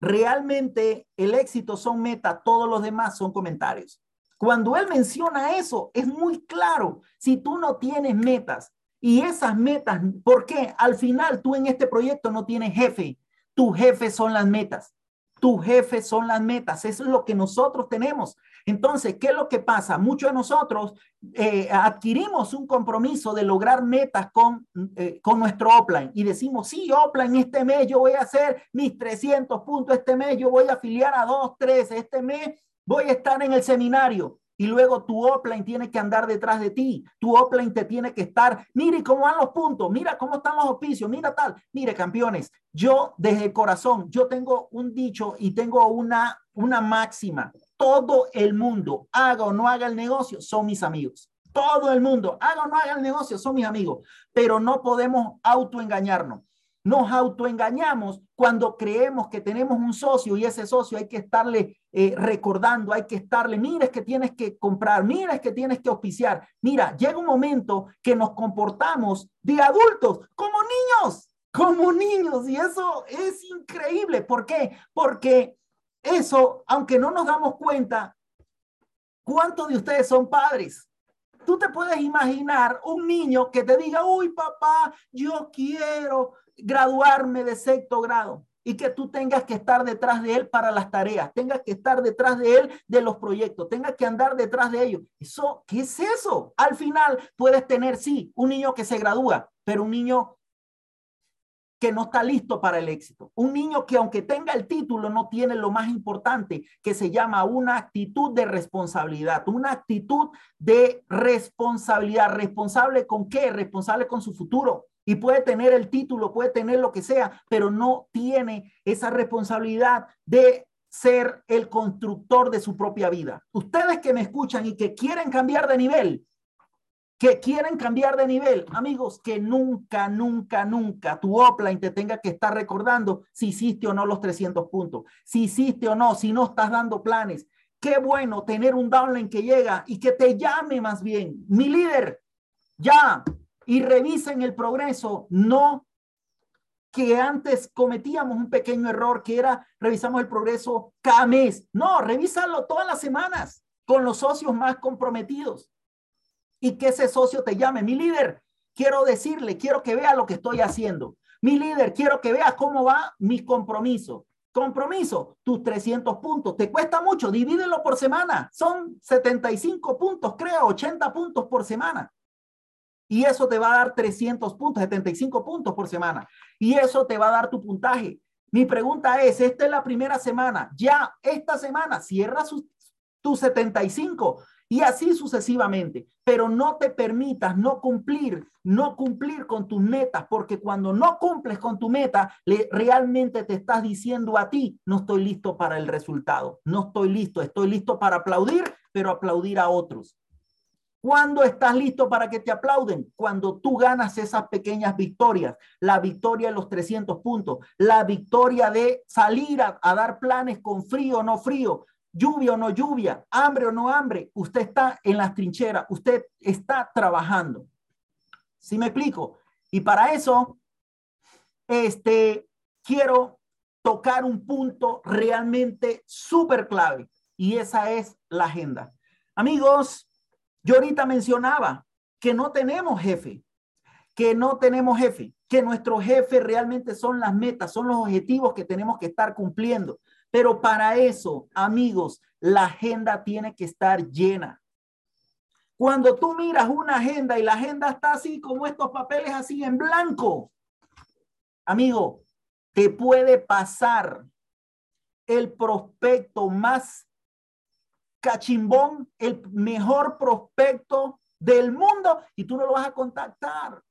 realmente 0.00 1.06
el 1.18 1.34
éxito 1.34 1.76
son 1.76 2.00
metas, 2.00 2.38
todos 2.46 2.66
los 2.66 2.82
demás 2.82 3.18
son 3.18 3.30
comentarios. 3.30 4.00
Cuando 4.38 4.74
él 4.74 4.88
menciona 4.88 5.58
eso, 5.58 5.90
es 5.92 6.06
muy 6.06 6.42
claro. 6.46 7.02
Si 7.18 7.36
tú 7.36 7.58
no 7.58 7.76
tienes 7.76 8.14
metas 8.16 8.72
y 9.02 9.20
esas 9.20 9.54
metas, 9.54 10.00
¿por 10.24 10.46
qué? 10.46 10.74
Al 10.78 10.94
final 10.94 11.42
tú 11.42 11.56
en 11.56 11.66
este 11.66 11.86
proyecto 11.86 12.30
no 12.30 12.46
tienes 12.46 12.72
jefe, 12.72 13.18
tu 13.52 13.74
jefe 13.74 14.10
son 14.10 14.32
las 14.32 14.46
metas. 14.46 14.94
Tu 15.38 15.58
jefe 15.58 16.00
son 16.00 16.26
las 16.26 16.40
metas. 16.40 16.86
Eso 16.86 17.02
es 17.02 17.10
lo 17.10 17.22
que 17.26 17.34
nosotros 17.34 17.86
tenemos. 17.90 18.38
Entonces, 18.66 19.16
¿qué 19.20 19.28
es 19.28 19.34
lo 19.34 19.48
que 19.48 19.60
pasa? 19.60 19.96
Muchos 19.96 20.28
de 20.30 20.34
nosotros 20.34 20.94
eh, 21.34 21.68
adquirimos 21.70 22.52
un 22.52 22.66
compromiso 22.66 23.32
de 23.32 23.44
lograr 23.44 23.84
metas 23.84 24.32
con, 24.32 24.66
eh, 24.96 25.20
con 25.22 25.38
nuestro 25.38 25.70
offline 25.70 26.10
y 26.14 26.24
decimos, 26.24 26.68
sí, 26.68 26.90
offline, 26.90 27.36
este 27.36 27.64
mes 27.64 27.86
yo 27.86 28.00
voy 28.00 28.12
a 28.12 28.22
hacer 28.22 28.64
mis 28.72 28.98
300 28.98 29.62
puntos, 29.62 29.96
este 29.96 30.16
mes 30.16 30.36
yo 30.36 30.50
voy 30.50 30.66
a 30.68 30.74
afiliar 30.74 31.14
a 31.14 31.24
dos, 31.24 31.52
tres, 31.56 31.92
este 31.92 32.20
mes 32.20 32.60
voy 32.84 33.04
a 33.04 33.12
estar 33.12 33.40
en 33.40 33.52
el 33.52 33.62
seminario 33.62 34.40
y 34.58 34.66
luego 34.66 35.04
tu 35.04 35.24
offline 35.24 35.64
tiene 35.64 35.90
que 35.90 35.98
andar 35.98 36.26
detrás 36.26 36.60
de 36.60 36.70
ti. 36.70 37.04
Tu 37.18 37.36
offline 37.36 37.72
te 37.72 37.84
tiene 37.84 38.12
que 38.12 38.22
estar, 38.22 38.66
mire 38.74 39.02
cómo 39.02 39.22
van 39.22 39.36
los 39.38 39.50
puntos, 39.50 39.90
mira 39.90 40.16
cómo 40.16 40.36
están 40.36 40.56
los 40.56 40.66
oficios, 40.66 41.10
mira 41.10 41.34
tal. 41.34 41.54
Mire, 41.72 41.94
campeones, 41.94 42.50
yo 42.72 43.14
desde 43.18 43.52
corazón, 43.52 44.10
yo 44.10 44.26
tengo 44.26 44.68
un 44.70 44.94
dicho 44.94 45.34
y 45.38 45.52
tengo 45.52 45.86
una, 45.88 46.40
una 46.54 46.80
máxima. 46.80 47.52
Todo 47.76 48.28
el 48.32 48.54
mundo, 48.54 49.08
haga 49.12 49.44
o 49.44 49.52
no 49.52 49.68
haga 49.68 49.86
el 49.86 49.96
negocio, 49.96 50.40
son 50.40 50.66
mis 50.66 50.82
amigos. 50.82 51.30
Todo 51.52 51.92
el 51.92 52.00
mundo, 52.00 52.38
haga 52.40 52.64
o 52.64 52.66
no 52.66 52.76
haga 52.76 52.94
el 52.94 53.02
negocio, 53.02 53.38
son 53.38 53.54
mis 53.54 53.66
amigos. 53.66 54.06
Pero 54.32 54.60
no 54.60 54.82
podemos 54.82 55.38
autoengañarnos. 55.42 56.40
Nos 56.86 57.10
autoengañamos 57.10 58.20
cuando 58.36 58.76
creemos 58.76 59.26
que 59.26 59.40
tenemos 59.40 59.76
un 59.76 59.92
socio 59.92 60.36
y 60.36 60.44
ese 60.44 60.68
socio 60.68 60.96
hay 60.96 61.08
que 61.08 61.16
estarle 61.16 61.80
eh, 61.90 62.14
recordando, 62.16 62.92
hay 62.92 63.08
que 63.08 63.16
estarle, 63.16 63.58
mira, 63.58 63.86
es 63.86 63.90
que 63.90 64.02
tienes 64.02 64.36
que 64.36 64.56
comprar, 64.56 65.02
mira, 65.02 65.34
es 65.34 65.40
que 65.40 65.50
tienes 65.50 65.80
que 65.80 65.88
auspiciar. 65.88 66.46
Mira, 66.62 66.96
llega 66.96 67.18
un 67.18 67.26
momento 67.26 67.86
que 68.00 68.14
nos 68.14 68.34
comportamos 68.34 69.28
de 69.42 69.60
adultos 69.60 70.28
como 70.36 70.58
niños, 70.62 71.28
como 71.52 71.90
niños, 71.90 72.48
y 72.48 72.54
eso 72.54 73.04
es 73.08 73.42
increíble. 73.42 74.22
¿Por 74.22 74.46
qué? 74.46 74.76
Porque 74.92 75.56
eso, 76.06 76.64
aunque 76.66 76.98
no 76.98 77.10
nos 77.10 77.26
damos 77.26 77.56
cuenta, 77.56 78.16
¿cuántos 79.24 79.68
de 79.68 79.76
ustedes 79.76 80.08
son 80.08 80.28
padres? 80.28 80.88
Tú 81.44 81.58
te 81.58 81.68
puedes 81.68 82.00
imaginar 82.00 82.80
un 82.84 83.06
niño 83.06 83.50
que 83.50 83.62
te 83.62 83.76
diga, 83.76 84.04
uy, 84.04 84.30
papá, 84.30 84.94
yo 85.12 85.50
quiero 85.52 86.34
graduarme 86.56 87.44
de 87.44 87.54
sexto 87.54 88.00
grado 88.00 88.44
y 88.64 88.76
que 88.76 88.90
tú 88.90 89.08
tengas 89.08 89.44
que 89.44 89.54
estar 89.54 89.84
detrás 89.84 90.24
de 90.24 90.34
él 90.34 90.48
para 90.48 90.72
las 90.72 90.90
tareas, 90.90 91.32
tengas 91.32 91.60
que 91.60 91.70
estar 91.70 92.02
detrás 92.02 92.36
de 92.36 92.58
él 92.58 92.72
de 92.88 93.00
los 93.00 93.16
proyectos, 93.18 93.68
tengas 93.68 93.94
que 93.94 94.04
andar 94.04 94.34
detrás 94.34 94.72
de 94.72 94.82
ellos. 94.82 95.02
Eso, 95.20 95.62
¿qué 95.68 95.80
es 95.82 96.00
eso? 96.00 96.52
Al 96.56 96.74
final 96.74 97.16
puedes 97.36 97.64
tener, 97.68 97.96
sí, 97.96 98.32
un 98.34 98.48
niño 98.48 98.74
que 98.74 98.84
se 98.84 98.98
gradúa, 98.98 99.48
pero 99.62 99.84
un 99.84 99.92
niño 99.92 100.36
que 101.78 101.92
no 101.92 102.04
está 102.04 102.22
listo 102.22 102.60
para 102.60 102.78
el 102.78 102.88
éxito. 102.88 103.32
Un 103.34 103.52
niño 103.52 103.86
que 103.86 103.96
aunque 103.96 104.22
tenga 104.22 104.52
el 104.52 104.66
título 104.66 105.10
no 105.10 105.28
tiene 105.28 105.54
lo 105.54 105.70
más 105.70 105.88
importante 105.88 106.66
que 106.82 106.94
se 106.94 107.10
llama 107.10 107.44
una 107.44 107.76
actitud 107.76 108.32
de 108.32 108.46
responsabilidad, 108.46 109.46
una 109.48 109.72
actitud 109.72 110.30
de 110.58 111.04
responsabilidad. 111.08 112.34
¿Responsable 112.34 113.06
con 113.06 113.28
qué? 113.28 113.50
Responsable 113.50 114.06
con 114.06 114.22
su 114.22 114.32
futuro 114.34 114.86
y 115.04 115.14
puede 115.14 115.40
tener 115.40 115.72
el 115.72 115.88
título, 115.88 116.32
puede 116.32 116.50
tener 116.50 116.80
lo 116.80 116.92
que 116.92 117.00
sea, 117.00 117.42
pero 117.48 117.70
no 117.70 118.08
tiene 118.10 118.72
esa 118.84 119.08
responsabilidad 119.10 120.06
de 120.24 120.66
ser 120.88 121.44
el 121.46 121.68
constructor 121.68 122.50
de 122.50 122.60
su 122.60 122.76
propia 122.76 123.08
vida. 123.08 123.44
Ustedes 123.52 124.00
que 124.00 124.12
me 124.12 124.22
escuchan 124.22 124.66
y 124.66 124.76
que 124.76 124.94
quieren 124.94 125.30
cambiar 125.30 125.68
de 125.68 125.78
nivel, 125.78 126.26
que 127.18 127.40
quieren 127.40 127.76
cambiar 127.76 128.16
de 128.16 128.26
nivel, 128.26 128.66
amigos, 128.72 129.20
que 129.22 129.40
nunca, 129.40 130.08
nunca, 130.08 130.64
nunca 130.64 131.18
tu 131.18 131.38
offline 131.38 131.80
te 131.80 131.90
tenga 131.90 132.18
que 132.18 132.30
estar 132.30 132.52
recordando 132.52 133.24
si 133.32 133.48
hiciste 133.48 133.86
o 133.86 133.94
no 133.94 134.04
los 134.04 134.20
300 134.20 134.68
puntos, 134.68 135.04
si 135.24 135.44
hiciste 135.44 135.88
o 135.88 135.94
no, 135.94 136.14
si 136.14 136.32
no 136.32 136.44
estás 136.44 136.70
dando 136.70 137.02
planes. 137.02 137.46
Qué 137.80 137.98
bueno 137.98 138.44
tener 138.44 138.74
un 138.74 138.90
downline 138.90 139.30
que 139.30 139.42
llega 139.42 139.84
y 139.86 139.98
que 139.98 140.12
te 140.12 140.36
llame 140.36 140.80
más 140.80 141.02
bien. 141.02 141.44
Mi 141.48 141.68
líder, 141.68 142.22
ya, 142.76 143.24
y 143.64 143.82
revisen 143.82 144.42
el 144.42 144.54
progreso, 144.54 145.26
no 145.30 145.86
que 146.90 147.18
antes 147.18 147.70
cometíamos 147.74 148.36
un 148.36 148.48
pequeño 148.48 148.88
error 148.88 149.22
que 149.22 149.38
era 149.38 149.66
revisamos 149.78 150.20
el 150.20 150.28
progreso 150.28 150.94
cada 151.02 151.26
mes. 151.26 151.68
No, 151.72 152.00
revísalo 152.00 152.64
todas 152.66 152.86
las 152.86 153.00
semanas 153.00 153.62
con 153.84 154.04
los 154.04 154.18
socios 154.18 154.54
más 154.54 154.76
comprometidos 154.76 155.70
y 156.66 156.78
que 156.78 156.88
ese 156.88 157.06
socio 157.06 157.44
te 157.44 157.54
llame, 157.54 157.84
mi 157.84 157.94
líder, 157.94 158.42
quiero 158.74 159.04
decirle, 159.04 159.56
quiero 159.56 159.84
que 159.84 159.94
vea 159.94 160.16
lo 160.16 160.26
que 160.26 160.34
estoy 160.34 160.60
haciendo. 160.60 161.16
Mi 161.40 161.60
líder, 161.60 161.94
quiero 161.94 162.20
que 162.20 162.32
vea 162.32 162.56
cómo 162.56 162.82
va 162.82 163.14
mi 163.20 163.44
compromiso. 163.44 164.26
Compromiso, 164.50 165.38
tus 165.44 165.62
300 165.62 166.16
puntos. 166.16 166.56
¿Te 166.56 166.72
cuesta 166.72 167.00
mucho? 167.00 167.30
Divídelo 167.30 167.84
por 167.84 167.96
semana. 167.96 168.50
Son 168.52 168.98
75 169.00 169.96
puntos, 169.96 170.34
creo, 170.36 170.66
80 170.66 171.12
puntos 171.12 171.46
por 171.46 171.62
semana. 171.62 172.12
Y 173.08 173.22
eso 173.22 173.46
te 173.46 173.60
va 173.60 173.72
a 173.72 173.76
dar 173.76 173.94
300 173.94 174.54
puntos, 174.54 174.82
75 174.82 175.44
puntos 175.44 175.72
por 175.72 175.86
semana. 175.86 176.26
Y 176.58 176.74
eso 176.74 177.06
te 177.06 177.16
va 177.16 177.28
a 177.28 177.32
dar 177.32 177.48
tu 177.48 177.62
puntaje. 177.62 178.18
Mi 178.50 178.64
pregunta 178.64 179.22
es, 179.22 179.40
esta 179.40 179.66
es 179.66 179.70
la 179.70 179.84
primera 179.84 180.18
semana, 180.18 180.72
ya 180.74 181.14
esta 181.22 181.58
semana 181.58 182.00
cierra 182.00 182.42
tus 183.22 183.38
75 183.38 184.42
y 184.68 184.80
así 184.80 185.14
sucesivamente. 185.14 186.06
Pero 186.24 186.48
no 186.48 186.76
te 186.76 186.90
permitas 186.90 187.56
no 187.56 187.80
cumplir, 187.80 188.46
no 188.64 188.96
cumplir 188.96 189.46
con 189.46 189.68
tus 189.68 189.80
metas, 189.80 190.26
porque 190.28 190.58
cuando 190.58 190.92
no 190.92 191.18
cumples 191.18 191.58
con 191.58 191.78
tu 191.78 191.88
meta, 191.88 192.34
le, 192.44 192.68
realmente 192.72 193.44
te 193.44 193.54
estás 193.54 193.82
diciendo 193.82 194.36
a 194.36 194.50
ti, 194.50 194.80
no 194.84 194.96
estoy 194.96 195.22
listo 195.22 195.56
para 195.56 195.78
el 195.78 195.86
resultado, 195.86 196.60
no 196.64 196.88
estoy 196.88 197.10
listo, 197.10 197.42
estoy 197.42 197.68
listo 197.68 197.98
para 197.98 198.16
aplaudir, 198.16 198.64
pero 198.92 199.10
aplaudir 199.10 199.58
a 199.58 199.68
otros. 199.68 200.16
¿Cuándo 201.06 201.44
estás 201.44 201.76
listo 201.76 202.08
para 202.08 202.28
que 202.28 202.40
te 202.40 202.50
aplauden? 202.50 203.12
Cuando 203.14 203.60
tú 203.60 203.76
ganas 203.76 204.18
esas 204.18 204.48
pequeñas 204.48 204.96
victorias, 204.96 205.54
la 205.78 206.00
victoria 206.00 206.48
de 206.48 206.54
los 206.54 206.68
300 206.68 207.18
puntos, 207.18 207.58
la 207.78 208.02
victoria 208.02 208.70
de 208.70 209.04
salir 209.06 209.62
a, 209.62 209.78
dar 209.94 210.18
planes 210.18 210.58
con 210.58 210.84
frío 210.84 211.18
o 211.18 211.22
no 211.22 211.38
frío, 211.38 211.86
lluvia 212.16 212.54
o 212.54 212.56
no 212.56 212.70
lluvia, 212.70 213.24
hambre 213.30 213.66
o 213.66 213.72
no 213.72 213.88
hambre. 213.88 214.30
Usted 214.34 214.62
está 214.62 214.98
en 215.02 215.16
las 215.16 215.34
trincheras, 215.34 215.86
usted 215.90 216.24
está 216.40 216.90
trabajando. 216.94 217.66
¿Sí 218.58 218.78
me 218.78 218.86
explico? 218.86 219.38
Y 219.70 219.80
para 219.80 220.12
eso, 220.12 220.58
este, 221.68 222.48
quiero 222.82 223.38
tocar 223.82 224.24
un 224.24 224.44
punto 224.44 225.02
realmente 225.04 226.02
súper 226.06 226.66
clave 226.66 227.08
y 227.36 227.58
esa 227.58 227.90
es 227.92 228.16
la 228.28 228.46
agenda. 228.46 228.92
Amigos, 229.34 230.08
yo 230.62 230.76
ahorita 230.76 231.06
mencionaba 231.06 231.86
que 232.18 232.34
no 232.34 232.50
tenemos 232.50 233.00
jefe, 233.00 233.44
que 234.14 234.34
no 234.34 234.58
tenemos 234.58 234.98
jefe. 234.98 235.32
que 235.48 235.62
nuestro 235.62 236.00
jefe 236.00 236.40
realmente 236.40 236.96
son 236.96 237.20
las 237.20 237.32
metas, 237.32 237.72
son 237.72 237.86
los 237.86 237.98
objetivos 237.98 238.52
que 238.52 238.64
tenemos 238.64 238.98
que 238.98 239.06
estar 239.06 239.32
cumpliendo. 239.32 240.00
Pero 240.36 240.60
para 240.60 240.96
eso, 240.96 241.48
amigos, 241.54 242.20
la 242.40 242.66
agenda 242.66 243.24
tiene 243.24 243.54
que 243.54 243.64
estar 243.64 244.06
llena. 244.10 244.62
Cuando 245.78 246.14
tú 246.14 246.34
miras 246.34 246.68
una 246.68 246.96
agenda 246.96 247.38
y 247.38 247.42
la 247.42 247.54
agenda 247.54 247.88
está 247.88 248.12
así 248.12 248.38
como 248.38 248.66
estos 248.66 248.90
papeles 248.90 249.32
así 249.32 249.64
en 249.64 249.78
blanco, 249.78 250.52
amigo, 251.64 252.20
te 252.74 252.90
puede 252.90 253.38
pasar 253.38 254.26
el 255.26 255.54
prospecto 255.54 256.50
más 256.50 257.08
cachimbón, 258.20 259.10
el 259.16 259.40
mejor 259.48 260.18
prospecto 260.18 261.18
del 261.38 261.72
mundo 261.72 262.20
y 262.34 262.44
tú 262.44 262.58
no 262.58 262.66
lo 262.66 262.74
vas 262.74 262.88
a 262.88 262.92
contactar 262.92 263.82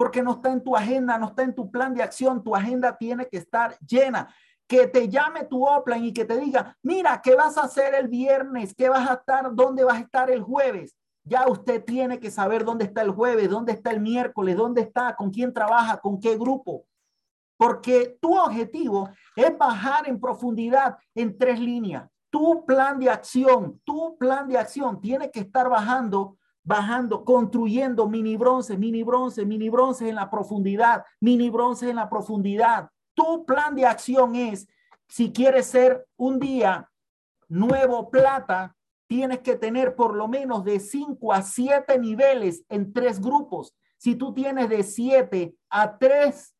porque 0.00 0.22
no 0.22 0.32
está 0.32 0.50
en 0.50 0.64
tu 0.64 0.74
agenda, 0.74 1.18
no 1.18 1.26
está 1.26 1.42
en 1.42 1.54
tu 1.54 1.70
plan 1.70 1.92
de 1.92 2.02
acción, 2.02 2.42
tu 2.42 2.56
agenda 2.56 2.96
tiene 2.96 3.28
que 3.28 3.36
estar 3.36 3.78
llena. 3.80 4.34
Que 4.70 4.86
te 4.86 5.08
llame 5.08 5.46
tu 5.46 5.66
Oplan 5.66 6.04
y 6.04 6.12
que 6.12 6.24
te 6.24 6.38
diga, 6.38 6.76
mira, 6.80 7.20
¿qué 7.20 7.34
vas 7.34 7.58
a 7.58 7.62
hacer 7.62 7.92
el 7.96 8.06
viernes? 8.06 8.72
¿Qué 8.72 8.88
vas 8.88 9.10
a 9.10 9.14
estar? 9.14 9.52
¿Dónde 9.52 9.82
vas 9.82 9.96
a 9.96 10.02
estar 10.02 10.30
el 10.30 10.42
jueves? 10.42 10.94
Ya 11.24 11.48
usted 11.48 11.84
tiene 11.84 12.20
que 12.20 12.30
saber 12.30 12.64
dónde 12.64 12.84
está 12.84 13.02
el 13.02 13.10
jueves, 13.10 13.50
dónde 13.50 13.72
está 13.72 13.90
el 13.90 14.00
miércoles, 14.00 14.56
dónde 14.56 14.82
está, 14.82 15.16
con 15.16 15.30
quién 15.30 15.52
trabaja, 15.52 15.98
con 15.98 16.20
qué 16.20 16.38
grupo. 16.38 16.84
Porque 17.56 18.16
tu 18.20 18.38
objetivo 18.38 19.10
es 19.34 19.58
bajar 19.58 20.08
en 20.08 20.20
profundidad 20.20 20.96
en 21.16 21.36
tres 21.36 21.58
líneas. 21.58 22.08
Tu 22.30 22.64
plan 22.64 23.00
de 23.00 23.10
acción, 23.10 23.80
tu 23.84 24.16
plan 24.18 24.46
de 24.46 24.56
acción 24.56 25.00
tiene 25.00 25.32
que 25.32 25.40
estar 25.40 25.68
bajando 25.68 26.36
bajando, 26.62 27.24
construyendo 27.24 28.08
mini 28.08 28.36
bronce, 28.36 28.76
mini 28.76 29.02
bronce, 29.02 29.44
mini 29.44 29.68
bronce 29.70 30.08
en 30.08 30.14
la 30.14 30.30
profundidad, 30.30 31.04
mini 31.20 31.50
bronce 31.50 31.90
en 31.90 31.96
la 31.96 32.08
profundidad. 32.08 32.90
Tu 33.20 33.44
plan 33.44 33.74
de 33.74 33.84
acción 33.84 34.34
es, 34.34 34.66
si 35.06 35.30
quieres 35.30 35.66
ser 35.66 36.06
un 36.16 36.38
día 36.38 36.90
nuevo 37.48 38.10
plata, 38.10 38.74
tienes 39.06 39.40
que 39.40 39.56
tener 39.56 39.94
por 39.94 40.14
lo 40.14 40.26
menos 40.26 40.64
de 40.64 40.80
5 40.80 41.30
a 41.30 41.42
7 41.42 41.98
niveles 41.98 42.64
en 42.70 42.94
tres 42.94 43.20
grupos. 43.20 43.76
Si 43.98 44.14
tú 44.14 44.32
tienes 44.32 44.70
de 44.70 44.82
7 44.82 45.54
a 45.68 45.98
3 45.98 46.54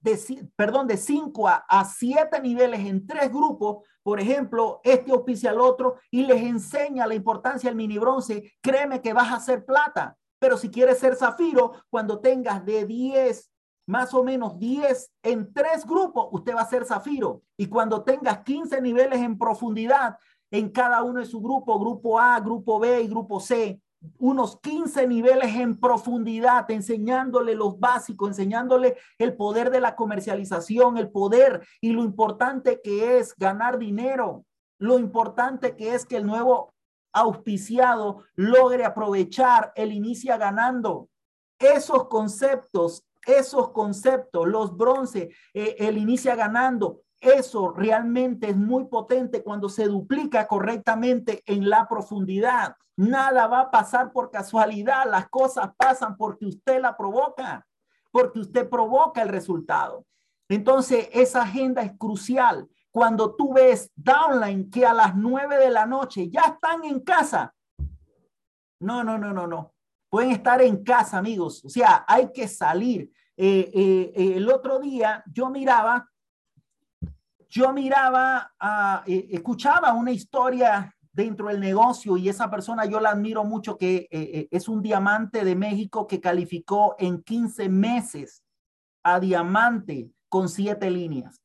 de, 0.00 0.50
perdón, 0.56 0.88
de 0.88 0.98
5 0.98 1.48
a 1.48 1.84
7 1.86 2.38
niveles 2.42 2.80
en 2.80 3.06
tres 3.06 3.32
grupos, 3.32 3.86
por 4.02 4.20
ejemplo, 4.20 4.82
este 4.84 5.12
auspicia 5.12 5.50
al 5.50 5.60
otro 5.60 5.96
y 6.10 6.26
les 6.26 6.42
enseña 6.42 7.06
la 7.06 7.14
importancia 7.14 7.70
del 7.70 7.76
mini 7.76 7.96
bronce, 7.96 8.52
créeme 8.60 9.00
que 9.00 9.14
vas 9.14 9.32
a 9.32 9.40
ser 9.40 9.64
plata. 9.64 10.18
Pero 10.38 10.58
si 10.58 10.68
quieres 10.68 10.98
ser 10.98 11.16
zafiro, 11.16 11.82
cuando 11.88 12.20
tengas 12.20 12.62
de 12.66 12.84
10, 12.84 13.50
más 13.88 14.12
o 14.12 14.22
menos 14.22 14.58
10 14.58 15.10
en 15.22 15.52
tres 15.52 15.86
grupos, 15.86 16.28
usted 16.30 16.54
va 16.54 16.60
a 16.60 16.68
ser 16.68 16.84
zafiro. 16.84 17.42
Y 17.56 17.66
cuando 17.66 18.02
tengas 18.02 18.40
15 18.44 18.82
niveles 18.82 19.18
en 19.20 19.38
profundidad 19.38 20.18
en 20.50 20.68
cada 20.68 21.02
uno 21.02 21.20
de 21.20 21.26
su 21.26 21.40
grupo, 21.40 21.80
grupo 21.80 22.20
A, 22.20 22.38
grupo 22.38 22.78
B 22.78 23.00
y 23.00 23.08
grupo 23.08 23.40
C, 23.40 23.80
unos 24.18 24.60
15 24.60 25.06
niveles 25.06 25.54
en 25.56 25.80
profundidad, 25.80 26.70
enseñándole 26.70 27.54
los 27.54 27.80
básicos, 27.80 28.28
enseñándole 28.28 28.98
el 29.16 29.34
poder 29.34 29.70
de 29.70 29.80
la 29.80 29.96
comercialización, 29.96 30.98
el 30.98 31.10
poder 31.10 31.66
y 31.80 31.92
lo 31.92 32.04
importante 32.04 32.82
que 32.82 33.18
es 33.18 33.34
ganar 33.36 33.78
dinero, 33.78 34.44
lo 34.78 34.98
importante 34.98 35.76
que 35.76 35.94
es 35.94 36.04
que 36.04 36.16
el 36.16 36.26
nuevo 36.26 36.74
auspiciado 37.14 38.24
logre 38.36 38.84
aprovechar 38.84 39.72
el 39.74 39.92
inicia 39.92 40.36
ganando. 40.36 41.08
Esos 41.58 42.06
conceptos, 42.08 43.07
esos 43.28 43.70
conceptos, 43.70 44.48
los 44.48 44.76
bronce, 44.76 45.30
eh, 45.54 45.76
el 45.78 45.98
inicia 45.98 46.34
ganando, 46.34 47.02
eso 47.20 47.70
realmente 47.70 48.50
es 48.50 48.56
muy 48.56 48.86
potente 48.86 49.42
cuando 49.42 49.68
se 49.68 49.86
duplica 49.86 50.46
correctamente 50.46 51.42
en 51.46 51.68
la 51.68 51.88
profundidad. 51.88 52.76
Nada 52.96 53.46
va 53.46 53.60
a 53.60 53.70
pasar 53.70 54.12
por 54.12 54.30
casualidad, 54.30 55.08
las 55.08 55.28
cosas 55.28 55.70
pasan 55.76 56.16
porque 56.16 56.46
usted 56.46 56.80
la 56.80 56.96
provoca, 56.96 57.66
porque 58.10 58.40
usted 58.40 58.68
provoca 58.68 59.22
el 59.22 59.28
resultado. 59.28 60.04
Entonces, 60.48 61.08
esa 61.12 61.42
agenda 61.42 61.82
es 61.82 61.92
crucial. 61.98 62.68
Cuando 62.90 63.34
tú 63.34 63.52
ves 63.52 63.90
downline 63.94 64.70
que 64.70 64.86
a 64.86 64.94
las 64.94 65.14
nueve 65.14 65.58
de 65.58 65.70
la 65.70 65.86
noche 65.86 66.30
ya 66.30 66.42
están 66.42 66.84
en 66.84 67.00
casa. 67.00 67.54
No, 68.80 69.04
no, 69.04 69.18
no, 69.18 69.32
no, 69.32 69.46
no. 69.46 69.74
Pueden 70.08 70.30
estar 70.30 70.62
en 70.62 70.82
casa, 70.82 71.18
amigos. 71.18 71.64
O 71.64 71.68
sea, 71.68 72.04
hay 72.08 72.32
que 72.32 72.48
salir. 72.48 73.10
Eh, 73.40 73.70
eh, 73.72 74.12
eh, 74.16 74.32
el 74.34 74.50
otro 74.50 74.80
día 74.80 75.22
yo 75.32 75.48
miraba 75.48 76.10
yo 77.48 77.72
miraba, 77.72 78.52
uh, 78.60 79.02
escuchaba 79.06 79.94
una 79.94 80.10
historia 80.10 80.94
dentro 81.12 81.46
del 81.46 81.60
negocio 81.60 82.16
y 82.18 82.28
esa 82.28 82.50
persona 82.50 82.84
yo 82.84 83.00
la 83.00 83.10
admiro 83.10 83.42
mucho 83.42 83.78
que 83.78 84.06
es 84.50 84.68
un 84.68 84.82
diamante 84.82 85.44
de 85.44 85.56
México 85.56 86.06
que 86.06 86.20
calificó 86.20 86.94
en 86.98 87.22
15 87.22 87.70
meses 87.70 88.42
a 89.02 89.18
diamante 89.18 90.10
con 90.28 90.50
siete 90.50 90.90
líneas. 90.90 91.40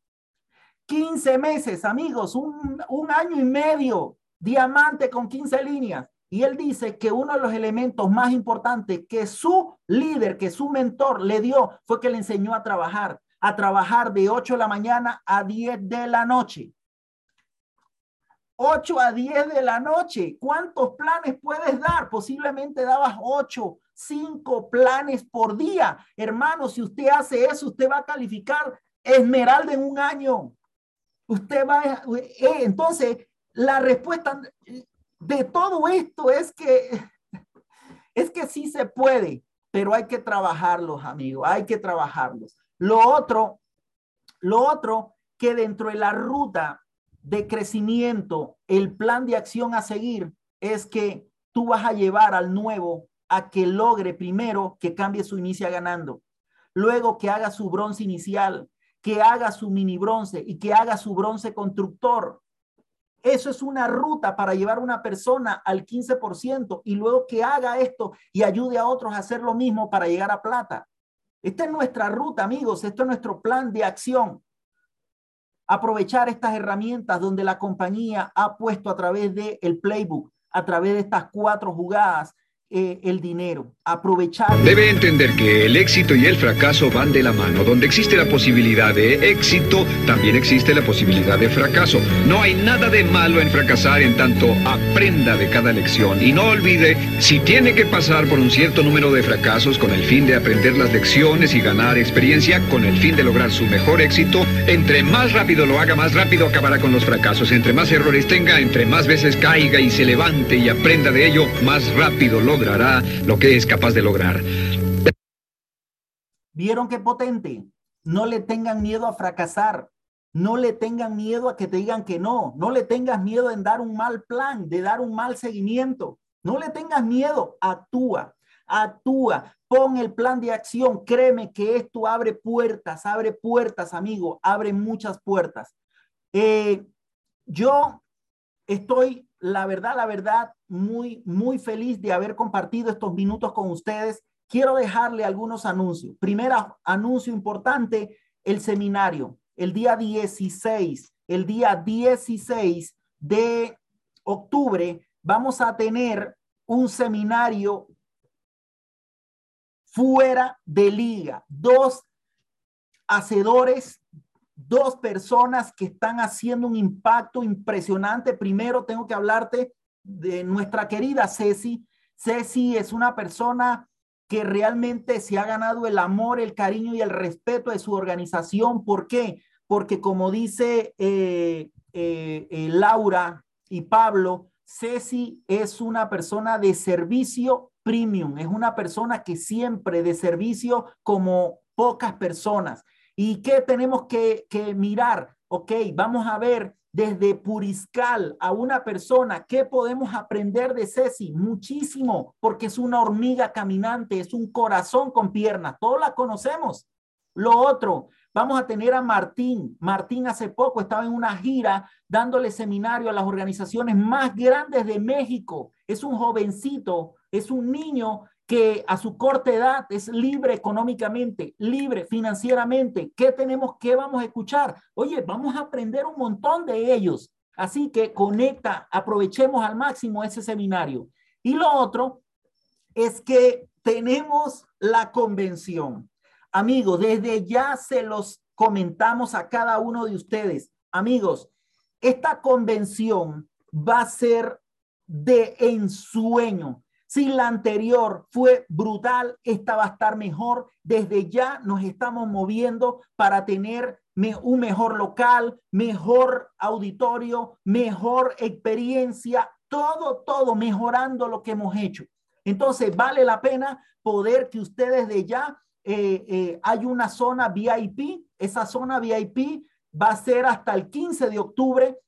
15 0.88 1.38
meses, 1.38 1.86
amigos, 1.86 2.36
un, 2.36 2.84
un 2.89 3.10
año 3.10 3.39
y 3.39 3.45
medio, 3.45 4.17
diamante 4.39 5.10
con 5.10 5.29
15 5.29 5.63
líneas. 5.63 6.12
Y 6.33 6.41
él 6.41 6.57
dice 6.57 6.97
que 6.97 7.11
uno 7.11 7.33
de 7.33 7.39
los 7.39 7.53
elementos 7.53 8.09
más 8.09 8.31
importantes 8.31 9.01
que 9.07 9.27
su 9.27 9.77
líder, 9.85 10.35
que 10.39 10.49
su 10.49 10.67
mentor 10.67 11.21
le 11.21 11.39
dio, 11.41 11.79
fue 11.85 11.99
que 11.99 12.09
le 12.09 12.17
enseñó 12.17 12.55
a 12.55 12.63
trabajar 12.63 13.21
a 13.39 13.55
trabajar 13.55 14.11
de 14.11 14.29
8 14.29 14.55
de 14.55 14.57
la 14.57 14.67
mañana 14.67 15.21
a 15.27 15.43
10 15.43 15.87
de 15.87 16.07
la 16.07 16.25
noche. 16.25 16.73
8 18.55 18.99
a 18.99 19.11
10 19.11 19.53
de 19.53 19.61
la 19.61 19.79
noche. 19.79 20.35
¿Cuántos 20.39 20.95
planes 20.95 21.37
puedes 21.39 21.79
dar? 21.79 22.09
Posiblemente 22.09 22.83
dabas 22.83 23.15
8, 23.21 23.77
5 23.93 24.71
planes 24.71 25.23
por 25.25 25.55
día. 25.55 26.03
Hermano, 26.17 26.67
si 26.67 26.81
usted 26.81 27.09
hace 27.09 27.45
eso, 27.45 27.67
usted 27.67 27.87
va 27.87 27.99
a 27.99 28.05
calificar 28.05 28.81
esmeralda 29.03 29.73
en 29.73 29.83
un 29.83 29.99
año. 29.99 30.51
Usted 31.27 31.67
va 31.67 31.79
a... 31.81 32.03
Eh, 32.17 32.63
entonces, 32.63 33.27
la 33.53 33.79
respuesta 33.79 34.41
de 35.25 35.43
todo 35.43 35.88
esto 35.88 36.29
es 36.29 36.53
que 36.53 37.01
es 38.15 38.29
que 38.29 38.47
sí 38.47 38.69
se 38.69 38.86
puede, 38.86 39.43
pero 39.71 39.93
hay 39.93 40.05
que 40.05 40.19
trabajarlos, 40.19 41.03
amigos, 41.03 41.47
hay 41.47 41.65
que 41.65 41.77
trabajarlos. 41.77 42.55
Lo 42.77 42.99
otro, 42.99 43.59
lo 44.39 44.62
otro 44.62 45.15
que 45.38 45.55
dentro 45.55 45.89
de 45.89 45.95
la 45.95 46.12
ruta 46.12 46.83
de 47.21 47.47
crecimiento, 47.47 48.57
el 48.67 48.95
plan 48.95 49.25
de 49.25 49.36
acción 49.36 49.73
a 49.73 49.81
seguir 49.81 50.31
es 50.62 50.86
que 50.86 51.27
tú 51.51 51.67
vas 51.67 51.86
a 51.86 51.93
llevar 51.93 52.36
al 52.36 52.53
nuevo 52.53 53.07
a 53.29 53.49
que 53.49 53.65
logre 53.65 54.13
primero 54.13 54.77
que 54.79 54.93
cambie 54.93 55.23
su 55.23 55.39
inicia 55.39 55.69
ganando, 55.69 56.21
luego 56.75 57.17
que 57.17 57.29
haga 57.29 57.49
su 57.49 57.69
bronce 57.69 58.03
inicial, 58.03 58.69
que 59.01 59.21
haga 59.21 59.51
su 59.51 59.71
mini 59.71 59.97
bronce 59.97 60.43
y 60.45 60.59
que 60.59 60.73
haga 60.73 60.97
su 60.97 61.15
bronce 61.15 61.53
constructor. 61.53 62.42
Eso 63.23 63.49
es 63.49 63.62
una 63.62 63.88
ruta 63.88 64.36
para 64.36 64.53
llevar 64.53 64.77
a 64.77 64.81
una 64.81 65.01
persona 65.01 65.62
al 65.65 65.86
15% 65.86 66.81
y 66.83 66.95
luego 66.95 67.25
que 67.25 67.41
haga 67.41 67.79
esto 67.79 68.12
y 68.33 68.43
ayude 68.43 68.77
a 68.77 68.86
otros 68.86 69.13
a 69.13 69.19
hacer 69.19 69.41
lo 69.41 69.55
mismo 69.55 69.89
para 69.89 70.07
llegar 70.07 70.29
a 70.29 70.41
plata. 70.41 70.88
Esta 71.41 71.63
es 71.63 71.71
nuestra 71.71 72.09
ruta, 72.09 72.43
amigos. 72.43 72.83
Esto 72.83 73.03
es 73.03 73.07
nuestro 73.07 73.41
plan 73.41 73.71
de 73.71 73.86
acción. 73.86 74.43
Aprovechar 75.67 76.27
estas 76.27 76.53
herramientas 76.53 77.21
donde 77.21 77.45
la 77.45 77.57
compañía 77.57 78.31
ha 78.36 78.57
puesto 78.57 78.89
a 78.89 78.95
través 78.97 79.33
del 79.33 79.57
el 79.62 79.79
playbook, 79.79 80.29
a 80.51 80.65
través 80.65 80.93
de 80.93 80.99
estas 80.99 81.29
cuatro 81.31 81.73
jugadas, 81.73 82.36
eh, 82.69 82.99
el 83.03 83.21
dinero, 83.21 83.73
Debe 84.63 84.89
entender 84.89 85.35
que 85.35 85.65
el 85.65 85.75
éxito 85.75 86.15
y 86.15 86.25
el 86.25 86.37
fracaso 86.37 86.89
van 86.89 87.11
de 87.11 87.21
la 87.21 87.33
mano. 87.33 87.65
Donde 87.65 87.85
existe 87.85 88.15
la 88.15 88.23
posibilidad 88.23 88.95
de 88.95 89.29
éxito, 89.29 89.85
también 90.07 90.37
existe 90.37 90.73
la 90.73 90.81
posibilidad 90.83 91.37
de 91.37 91.49
fracaso. 91.49 91.99
No 92.25 92.41
hay 92.41 92.53
nada 92.53 92.89
de 92.89 93.03
malo 93.03 93.41
en 93.41 93.49
fracasar 93.49 94.01
en 94.01 94.15
tanto 94.15 94.55
aprenda 94.65 95.35
de 95.35 95.49
cada 95.49 95.73
lección. 95.73 96.25
Y 96.25 96.31
no 96.31 96.45
olvide, 96.45 96.95
si 97.19 97.41
tiene 97.41 97.75
que 97.75 97.85
pasar 97.85 98.25
por 98.27 98.39
un 98.39 98.49
cierto 98.49 98.83
número 98.83 99.11
de 99.11 99.21
fracasos 99.21 99.77
con 99.77 99.91
el 99.91 100.03
fin 100.03 100.27
de 100.27 100.35
aprender 100.35 100.77
las 100.77 100.93
lecciones 100.93 101.53
y 101.53 101.59
ganar 101.59 101.97
experiencia, 101.97 102.61
con 102.69 102.85
el 102.85 102.97
fin 102.99 103.17
de 103.17 103.25
lograr 103.25 103.51
su 103.51 103.65
mejor 103.65 103.99
éxito, 103.99 104.45
entre 104.65 105.03
más 105.03 105.33
rápido 105.33 105.65
lo 105.65 105.81
haga, 105.81 105.93
más 105.93 106.13
rápido 106.13 106.47
acabará 106.47 106.79
con 106.79 106.93
los 106.93 107.03
fracasos. 107.03 107.51
Entre 107.51 107.73
más 107.73 107.91
errores 107.91 108.27
tenga, 108.27 108.61
entre 108.61 108.85
más 108.85 109.07
veces 109.07 109.35
caiga 109.35 109.81
y 109.81 109.91
se 109.91 110.05
levante 110.05 110.55
y 110.55 110.69
aprenda 110.69 111.11
de 111.11 111.27
ello, 111.27 111.49
más 111.63 111.85
rápido 111.95 112.39
logra 112.39 112.53
logrará 112.53 113.03
lo 113.25 113.37
que 113.37 113.57
es 113.57 113.65
capaz 113.73 113.93
de 113.93 114.03
lograr. 114.03 114.39
¿Vieron 116.53 116.88
qué 116.88 116.99
potente? 116.99 117.65
No 118.03 118.27
le 118.27 118.39
tengan 118.39 118.83
miedo 118.83 119.07
a 119.07 119.13
fracasar. 119.13 119.89
No 120.31 120.57
le 120.57 120.73
tengan 120.73 121.15
miedo 121.15 121.49
a 121.49 121.57
que 121.57 121.67
te 121.67 121.77
digan 121.77 122.05
que 122.05 122.19
no. 122.19 122.53
No 122.55 122.69
le 122.69 122.83
tengas 122.83 123.19
miedo 123.23 123.49
en 123.49 123.63
dar 123.63 123.81
un 123.81 123.95
mal 123.95 124.21
plan, 124.23 124.69
de 124.69 124.81
dar 124.81 125.01
un 125.01 125.15
mal 125.15 125.38
seguimiento. 125.38 126.19
No 126.43 126.59
le 126.59 126.69
tengas 126.69 127.03
miedo. 127.03 127.57
Actúa. 127.62 128.36
actúa, 128.67 129.55
pon 129.67 129.97
el 129.97 130.13
plan 130.13 130.39
de 130.39 130.51
acción, 130.51 131.03
créeme 131.03 131.51
que 131.51 131.75
esto 131.75 132.07
abre 132.07 132.33
puertas, 132.33 133.05
abre 133.05 133.33
puertas, 133.33 133.93
amigo, 133.93 134.39
abre 134.41 134.71
muchas 134.71 135.19
puertas. 135.21 135.75
Eh, 136.31 136.86
yo 137.45 138.03
estoy, 138.67 139.27
la 139.43 139.65
verdad, 139.65 139.97
la 139.97 140.06
verdad, 140.06 140.53
muy, 140.69 141.21
muy 141.25 141.60
feliz 141.60 142.01
de 142.01 142.13
haber 142.13 142.34
compartido 142.34 142.89
estos 142.89 143.13
minutos 143.13 143.51
con 143.51 143.69
ustedes. 143.69 144.23
Quiero 144.47 144.75
dejarle 144.75 145.25
algunos 145.25 145.65
anuncios. 145.65 146.15
Primero, 146.17 146.79
anuncio 146.86 147.34
importante, 147.34 148.17
el 148.45 148.62
seminario, 148.62 149.38
el 149.58 149.73
día 149.73 149.97
16, 149.97 151.13
el 151.27 151.45
día 151.45 151.75
16 151.75 152.95
de 153.19 153.77
octubre, 154.23 155.06
vamos 155.21 155.60
a 155.60 155.75
tener 155.75 156.38
un 156.65 156.88
seminario 156.88 157.89
fuera 159.84 160.58
de 160.63 160.89
liga. 160.89 161.43
Dos 161.49 162.01
hacedores, 163.10 164.01
dos 164.55 164.97
personas 164.97 165.73
que 165.73 165.85
están 165.85 166.19
haciendo 166.19 166.67
un 166.67 166.75
impacto 166.75 167.43
impresionante. 167.43 168.33
Primero 168.33 168.85
tengo 168.85 169.07
que 169.07 169.13
hablarte 169.13 169.73
de 170.03 170.43
nuestra 170.43 170.87
querida 170.87 171.27
Ceci. 171.27 171.85
Ceci 172.15 172.77
es 172.77 172.93
una 172.93 173.15
persona 173.15 173.89
que 174.27 174.43
realmente 174.43 175.19
se 175.19 175.37
ha 175.37 175.45
ganado 175.45 175.85
el 175.85 175.97
amor, 175.97 176.39
el 176.39 176.53
cariño 176.53 176.93
y 176.93 177.01
el 177.01 177.09
respeto 177.09 177.71
de 177.71 177.79
su 177.79 177.93
organización. 177.93 178.85
¿Por 178.85 179.07
qué? 179.07 179.41
Porque 179.67 180.01
como 180.01 180.31
dice 180.31 180.93
eh, 180.97 181.69
eh, 181.93 182.47
eh, 182.49 182.67
Laura 182.69 183.43
y 183.69 183.81
Pablo, 183.81 184.49
Ceci 184.65 185.43
es 185.47 185.81
una 185.81 186.09
persona 186.09 186.57
de 186.57 186.73
servicio 186.73 187.71
premium, 187.83 188.37
es 188.37 188.47
una 188.47 188.75
persona 188.75 189.23
que 189.23 189.35
siempre 189.35 190.01
de 190.01 190.13
servicio 190.13 190.85
como 191.03 191.59
pocas 191.75 192.13
personas. 192.13 192.83
¿Y 193.15 193.41
qué 193.41 193.62
tenemos 193.62 194.08
que, 194.08 194.45
que 194.49 194.73
mirar? 194.73 195.36
Ok, 195.47 195.71
vamos 195.93 196.26
a 196.28 196.38
ver 196.39 196.76
desde 196.93 197.34
Puriscal 197.34 198.38
a 198.39 198.52
una 198.52 198.84
persona, 198.84 199.45
¿qué 199.45 199.65
podemos 199.65 200.13
aprender 200.13 200.76
de 200.76 200.86
Ceci? 200.86 201.34
Muchísimo, 201.34 202.36
porque 202.39 202.67
es 202.67 202.78
una 202.78 203.02
hormiga 203.02 203.52
caminante, 203.52 204.19
es 204.19 204.32
un 204.32 204.52
corazón 204.52 205.10
con 205.10 205.32
piernas, 205.32 205.76
todos 205.80 205.99
la 205.99 206.13
conocemos. 206.13 206.88
Lo 207.36 207.58
otro, 207.58 208.10
vamos 208.32 208.60
a 208.60 208.67
tener 208.67 208.93
a 208.93 209.02
Martín. 209.02 209.76
Martín 209.80 210.28
hace 210.28 210.49
poco 210.49 210.82
estaba 210.82 211.04
en 211.04 211.13
una 211.13 211.36
gira 211.36 211.89
dándole 212.08 212.52
seminario 212.52 213.10
a 213.10 213.13
las 213.13 213.26
organizaciones 213.26 213.95
más 213.95 214.36
grandes 214.36 214.86
de 214.86 214.99
México. 214.99 215.71
Es 215.88 216.04
un 216.04 216.15
jovencito, 216.15 217.15
es 217.32 217.49
un 217.49 217.71
niño 217.71 218.21
que 218.45 218.84
a 218.88 218.97
su 218.97 219.17
corta 219.17 219.51
edad 219.51 219.86
es 219.89 220.08
libre 220.10 220.53
económicamente, 220.53 221.56
libre 221.58 222.06
financieramente. 222.06 223.12
¿Qué 223.15 223.32
tenemos? 223.32 223.77
¿Qué 223.79 223.95
vamos 223.95 224.21
a 224.21 224.25
escuchar? 224.25 224.75
Oye, 224.93 225.21
vamos 225.21 225.56
a 225.56 225.62
aprender 225.62 226.06
un 226.06 226.17
montón 226.17 226.65
de 226.65 226.93
ellos. 226.93 227.32
Así 227.56 227.89
que 227.89 228.13
conecta, 228.13 228.88
aprovechemos 228.91 229.63
al 229.63 229.75
máximo 229.75 230.23
ese 230.23 230.41
seminario. 230.41 231.08
Y 231.41 231.53
lo 231.53 231.71
otro 231.71 232.21
es 232.93 233.21
que 233.21 233.69
tenemos 233.82 234.65
la 234.79 235.12
convención. 235.12 236.10
Amigos, 236.51 236.99
desde 236.99 237.45
ya 237.45 237.77
se 237.77 238.03
los 238.03 238.43
comentamos 238.56 239.36
a 239.36 239.49
cada 239.49 239.79
uno 239.79 240.06
de 240.06 240.15
ustedes. 240.15 240.71
Amigos, 240.91 241.49
esta 242.01 242.41
convención 242.41 243.49
va 243.73 244.01
a 244.01 244.06
ser 244.10 244.60
de 245.08 245.56
ensueño. 245.60 246.82
Si 247.13 247.28
la 247.28 247.47
anterior 247.47 248.26
fue 248.32 248.65
brutal, 248.69 249.38
esta 249.43 249.76
va 249.76 249.84
a 249.84 249.89
estar 249.89 250.17
mejor. 250.17 250.71
Desde 250.82 251.30
ya 251.30 251.60
nos 251.60 251.84
estamos 251.84 252.28
moviendo 252.28 253.02
para 253.15 253.45
tener 253.45 254.02
un 254.41 254.60
mejor 254.60 254.97
local, 254.97 255.62
mejor 255.69 256.49
auditorio, 256.58 257.60
mejor 257.65 258.34
experiencia, 258.39 259.47
todo, 259.67 260.23
todo 260.26 260.56
mejorando 260.56 261.28
lo 261.28 261.43
que 261.43 261.52
hemos 261.52 261.76
hecho. 261.76 262.04
Entonces, 262.43 262.95
vale 262.95 263.23
la 263.23 263.39
pena 263.39 263.80
poder 264.02 264.49
que 264.49 264.60
ustedes 264.60 265.08
de 265.08 265.23
ya 265.23 265.56
eh, 265.84 266.26
eh, 266.28 266.60
hay 266.63 266.84
una 266.84 267.10
zona 267.10 267.47
VIP. 267.49 268.26
Esa 268.39 268.65
zona 268.65 268.99
VIP 268.99 269.63
va 269.93 270.08
a 270.08 270.15
ser 270.15 270.47
hasta 270.47 270.73
el 270.73 270.89
15 270.89 271.30
de 271.30 271.38
octubre. 271.38 271.99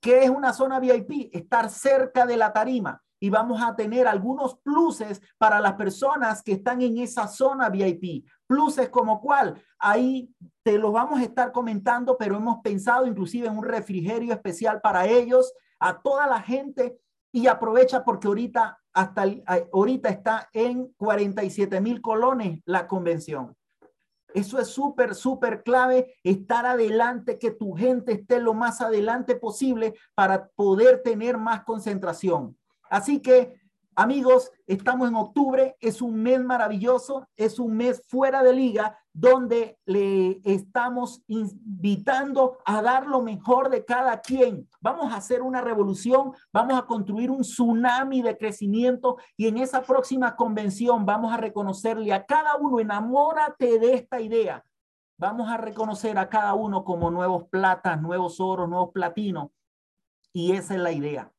que 0.00 0.22
es 0.22 0.30
una 0.30 0.52
zona 0.52 0.78
VIP? 0.78 1.34
Estar 1.34 1.68
cerca 1.70 2.24
de 2.24 2.36
la 2.36 2.52
tarima 2.52 3.03
y 3.24 3.30
vamos 3.30 3.62
a 3.62 3.74
tener 3.74 4.06
algunos 4.06 4.58
pluses 4.58 5.18
para 5.38 5.58
las 5.58 5.72
personas 5.76 6.42
que 6.42 6.52
están 6.52 6.82
en 6.82 6.98
esa 6.98 7.26
zona 7.26 7.70
VIP. 7.70 8.26
Pluses 8.46 8.90
como 8.90 9.18
cuál? 9.18 9.62
Ahí 9.78 10.30
te 10.62 10.76
los 10.76 10.92
vamos 10.92 11.20
a 11.20 11.22
estar 11.22 11.50
comentando, 11.50 12.18
pero 12.18 12.36
hemos 12.36 12.58
pensado 12.60 13.06
inclusive 13.06 13.46
en 13.46 13.56
un 13.56 13.64
refrigerio 13.64 14.34
especial 14.34 14.82
para 14.82 15.06
ellos, 15.06 15.54
a 15.80 16.02
toda 16.02 16.26
la 16.26 16.42
gente 16.42 16.98
y 17.32 17.46
aprovecha 17.46 18.04
porque 18.04 18.28
ahorita 18.28 18.78
hasta 18.92 19.24
ahorita 19.72 20.10
está 20.10 20.50
en 20.52 20.92
47 20.98 21.80
mil 21.80 22.02
colones 22.02 22.60
la 22.66 22.86
convención. 22.86 23.56
Eso 24.34 24.58
es 24.58 24.68
súper, 24.68 25.14
súper 25.14 25.62
clave, 25.62 26.14
estar 26.22 26.66
adelante, 26.66 27.38
que 27.38 27.52
tu 27.52 27.72
gente 27.72 28.12
esté 28.12 28.38
lo 28.38 28.52
más 28.52 28.82
adelante 28.82 29.34
posible 29.34 29.94
para 30.14 30.48
poder 30.48 31.02
tener 31.02 31.38
más 31.38 31.64
concentración. 31.64 32.54
Así 32.94 33.18
que, 33.18 33.52
amigos, 33.96 34.52
estamos 34.68 35.08
en 35.08 35.16
octubre, 35.16 35.76
es 35.80 36.00
un 36.00 36.14
mes 36.22 36.40
maravilloso, 36.40 37.26
es 37.34 37.58
un 37.58 37.76
mes 37.76 38.00
fuera 38.06 38.44
de 38.44 38.52
liga 38.52 38.96
donde 39.12 39.80
le 39.84 40.40
estamos 40.44 41.20
invitando 41.26 42.58
a 42.64 42.82
dar 42.82 43.08
lo 43.08 43.20
mejor 43.20 43.68
de 43.68 43.84
cada 43.84 44.20
quien. 44.20 44.68
Vamos 44.80 45.12
a 45.12 45.16
hacer 45.16 45.42
una 45.42 45.60
revolución, 45.60 46.34
vamos 46.52 46.78
a 46.78 46.86
construir 46.86 47.32
un 47.32 47.40
tsunami 47.40 48.22
de 48.22 48.38
crecimiento 48.38 49.16
y 49.36 49.48
en 49.48 49.58
esa 49.58 49.82
próxima 49.82 50.36
convención 50.36 51.04
vamos 51.04 51.32
a 51.32 51.36
reconocerle 51.36 52.12
a 52.12 52.24
cada 52.24 52.54
uno, 52.58 52.78
enamórate 52.78 53.80
de 53.80 53.94
esta 53.94 54.20
idea. 54.20 54.64
Vamos 55.18 55.50
a 55.50 55.56
reconocer 55.56 56.16
a 56.16 56.28
cada 56.28 56.54
uno 56.54 56.84
como 56.84 57.10
nuevos 57.10 57.48
platas, 57.48 58.00
nuevos 58.00 58.38
oros, 58.38 58.68
nuevos 58.68 58.92
platinos. 58.92 59.50
Y 60.32 60.52
esa 60.52 60.74
es 60.74 60.80
la 60.80 60.92
idea 60.92 61.33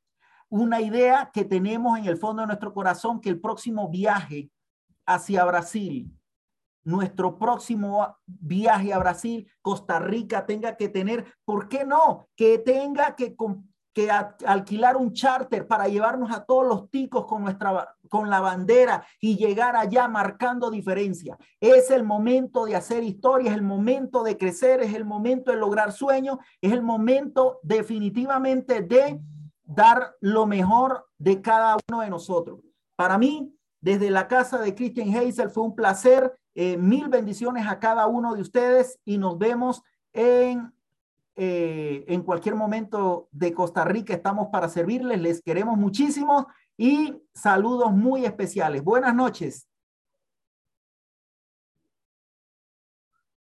una 0.49 0.81
idea 0.81 1.31
que 1.33 1.45
tenemos 1.45 1.97
en 1.97 2.05
el 2.05 2.17
fondo 2.17 2.41
de 2.41 2.47
nuestro 2.47 2.73
corazón 2.73 3.19
que 3.19 3.29
el 3.29 3.39
próximo 3.39 3.89
viaje 3.89 4.49
hacia 5.05 5.45
Brasil, 5.45 6.11
nuestro 6.83 7.37
próximo 7.37 8.17
viaje 8.25 8.93
a 8.93 8.99
Brasil, 8.99 9.49
Costa 9.61 9.99
Rica 9.99 10.45
tenga 10.45 10.77
que 10.77 10.89
tener, 10.89 11.25
¿por 11.43 11.67
qué 11.67 11.83
no? 11.83 12.27
Que 12.35 12.59
tenga 12.59 13.15
que, 13.15 13.35
que 13.93 14.09
alquilar 14.45 14.95
un 14.95 15.13
charter 15.13 15.67
para 15.67 15.87
llevarnos 15.87 16.31
a 16.31 16.45
todos 16.45 16.67
los 16.67 16.89
ticos 16.91 17.25
con 17.25 17.43
nuestra 17.43 17.95
con 18.09 18.29
la 18.29 18.39
bandera 18.39 19.05
y 19.19 19.35
llegar 19.35 19.75
allá 19.75 20.07
marcando 20.07 20.69
diferencia. 20.69 21.37
Es 21.59 21.91
el 21.91 22.03
momento 22.03 22.65
de 22.65 22.75
hacer 22.75 23.03
historia, 23.03 23.51
es 23.51 23.57
el 23.57 23.63
momento 23.63 24.23
de 24.23 24.37
crecer, 24.37 24.81
es 24.81 24.93
el 24.93 25.05
momento 25.05 25.51
de 25.51 25.57
lograr 25.57 25.91
sueños, 25.91 26.37
es 26.61 26.71
el 26.71 26.81
momento 26.81 27.59
definitivamente 27.63 28.81
de 28.81 29.19
dar 29.65 30.15
lo 30.21 30.45
mejor 30.45 31.07
de 31.17 31.41
cada 31.41 31.77
uno 31.89 32.01
de 32.01 32.09
nosotros. 32.09 32.59
Para 32.95 33.17
mí, 33.17 33.53
desde 33.81 34.09
la 34.09 34.27
casa 34.27 34.59
de 34.59 34.73
Christian 34.73 35.15
Hazel 35.15 35.49
fue 35.49 35.63
un 35.63 35.75
placer. 35.75 36.35
Eh, 36.55 36.77
mil 36.77 37.09
bendiciones 37.09 37.67
a 37.67 37.79
cada 37.79 38.07
uno 38.07 38.33
de 38.33 38.41
ustedes 38.41 38.99
y 39.03 39.17
nos 39.17 39.37
vemos 39.37 39.81
en, 40.13 40.73
eh, 41.35 42.05
en 42.07 42.21
cualquier 42.23 42.55
momento 42.55 43.27
de 43.31 43.53
Costa 43.53 43.83
Rica. 43.83 44.13
Estamos 44.13 44.47
para 44.51 44.69
servirles. 44.69 45.19
Les 45.19 45.41
queremos 45.41 45.77
muchísimo 45.77 46.47
y 46.77 47.21
saludos 47.33 47.91
muy 47.91 48.25
especiales. 48.25 48.83
Buenas 48.83 49.13
noches. 49.13 49.67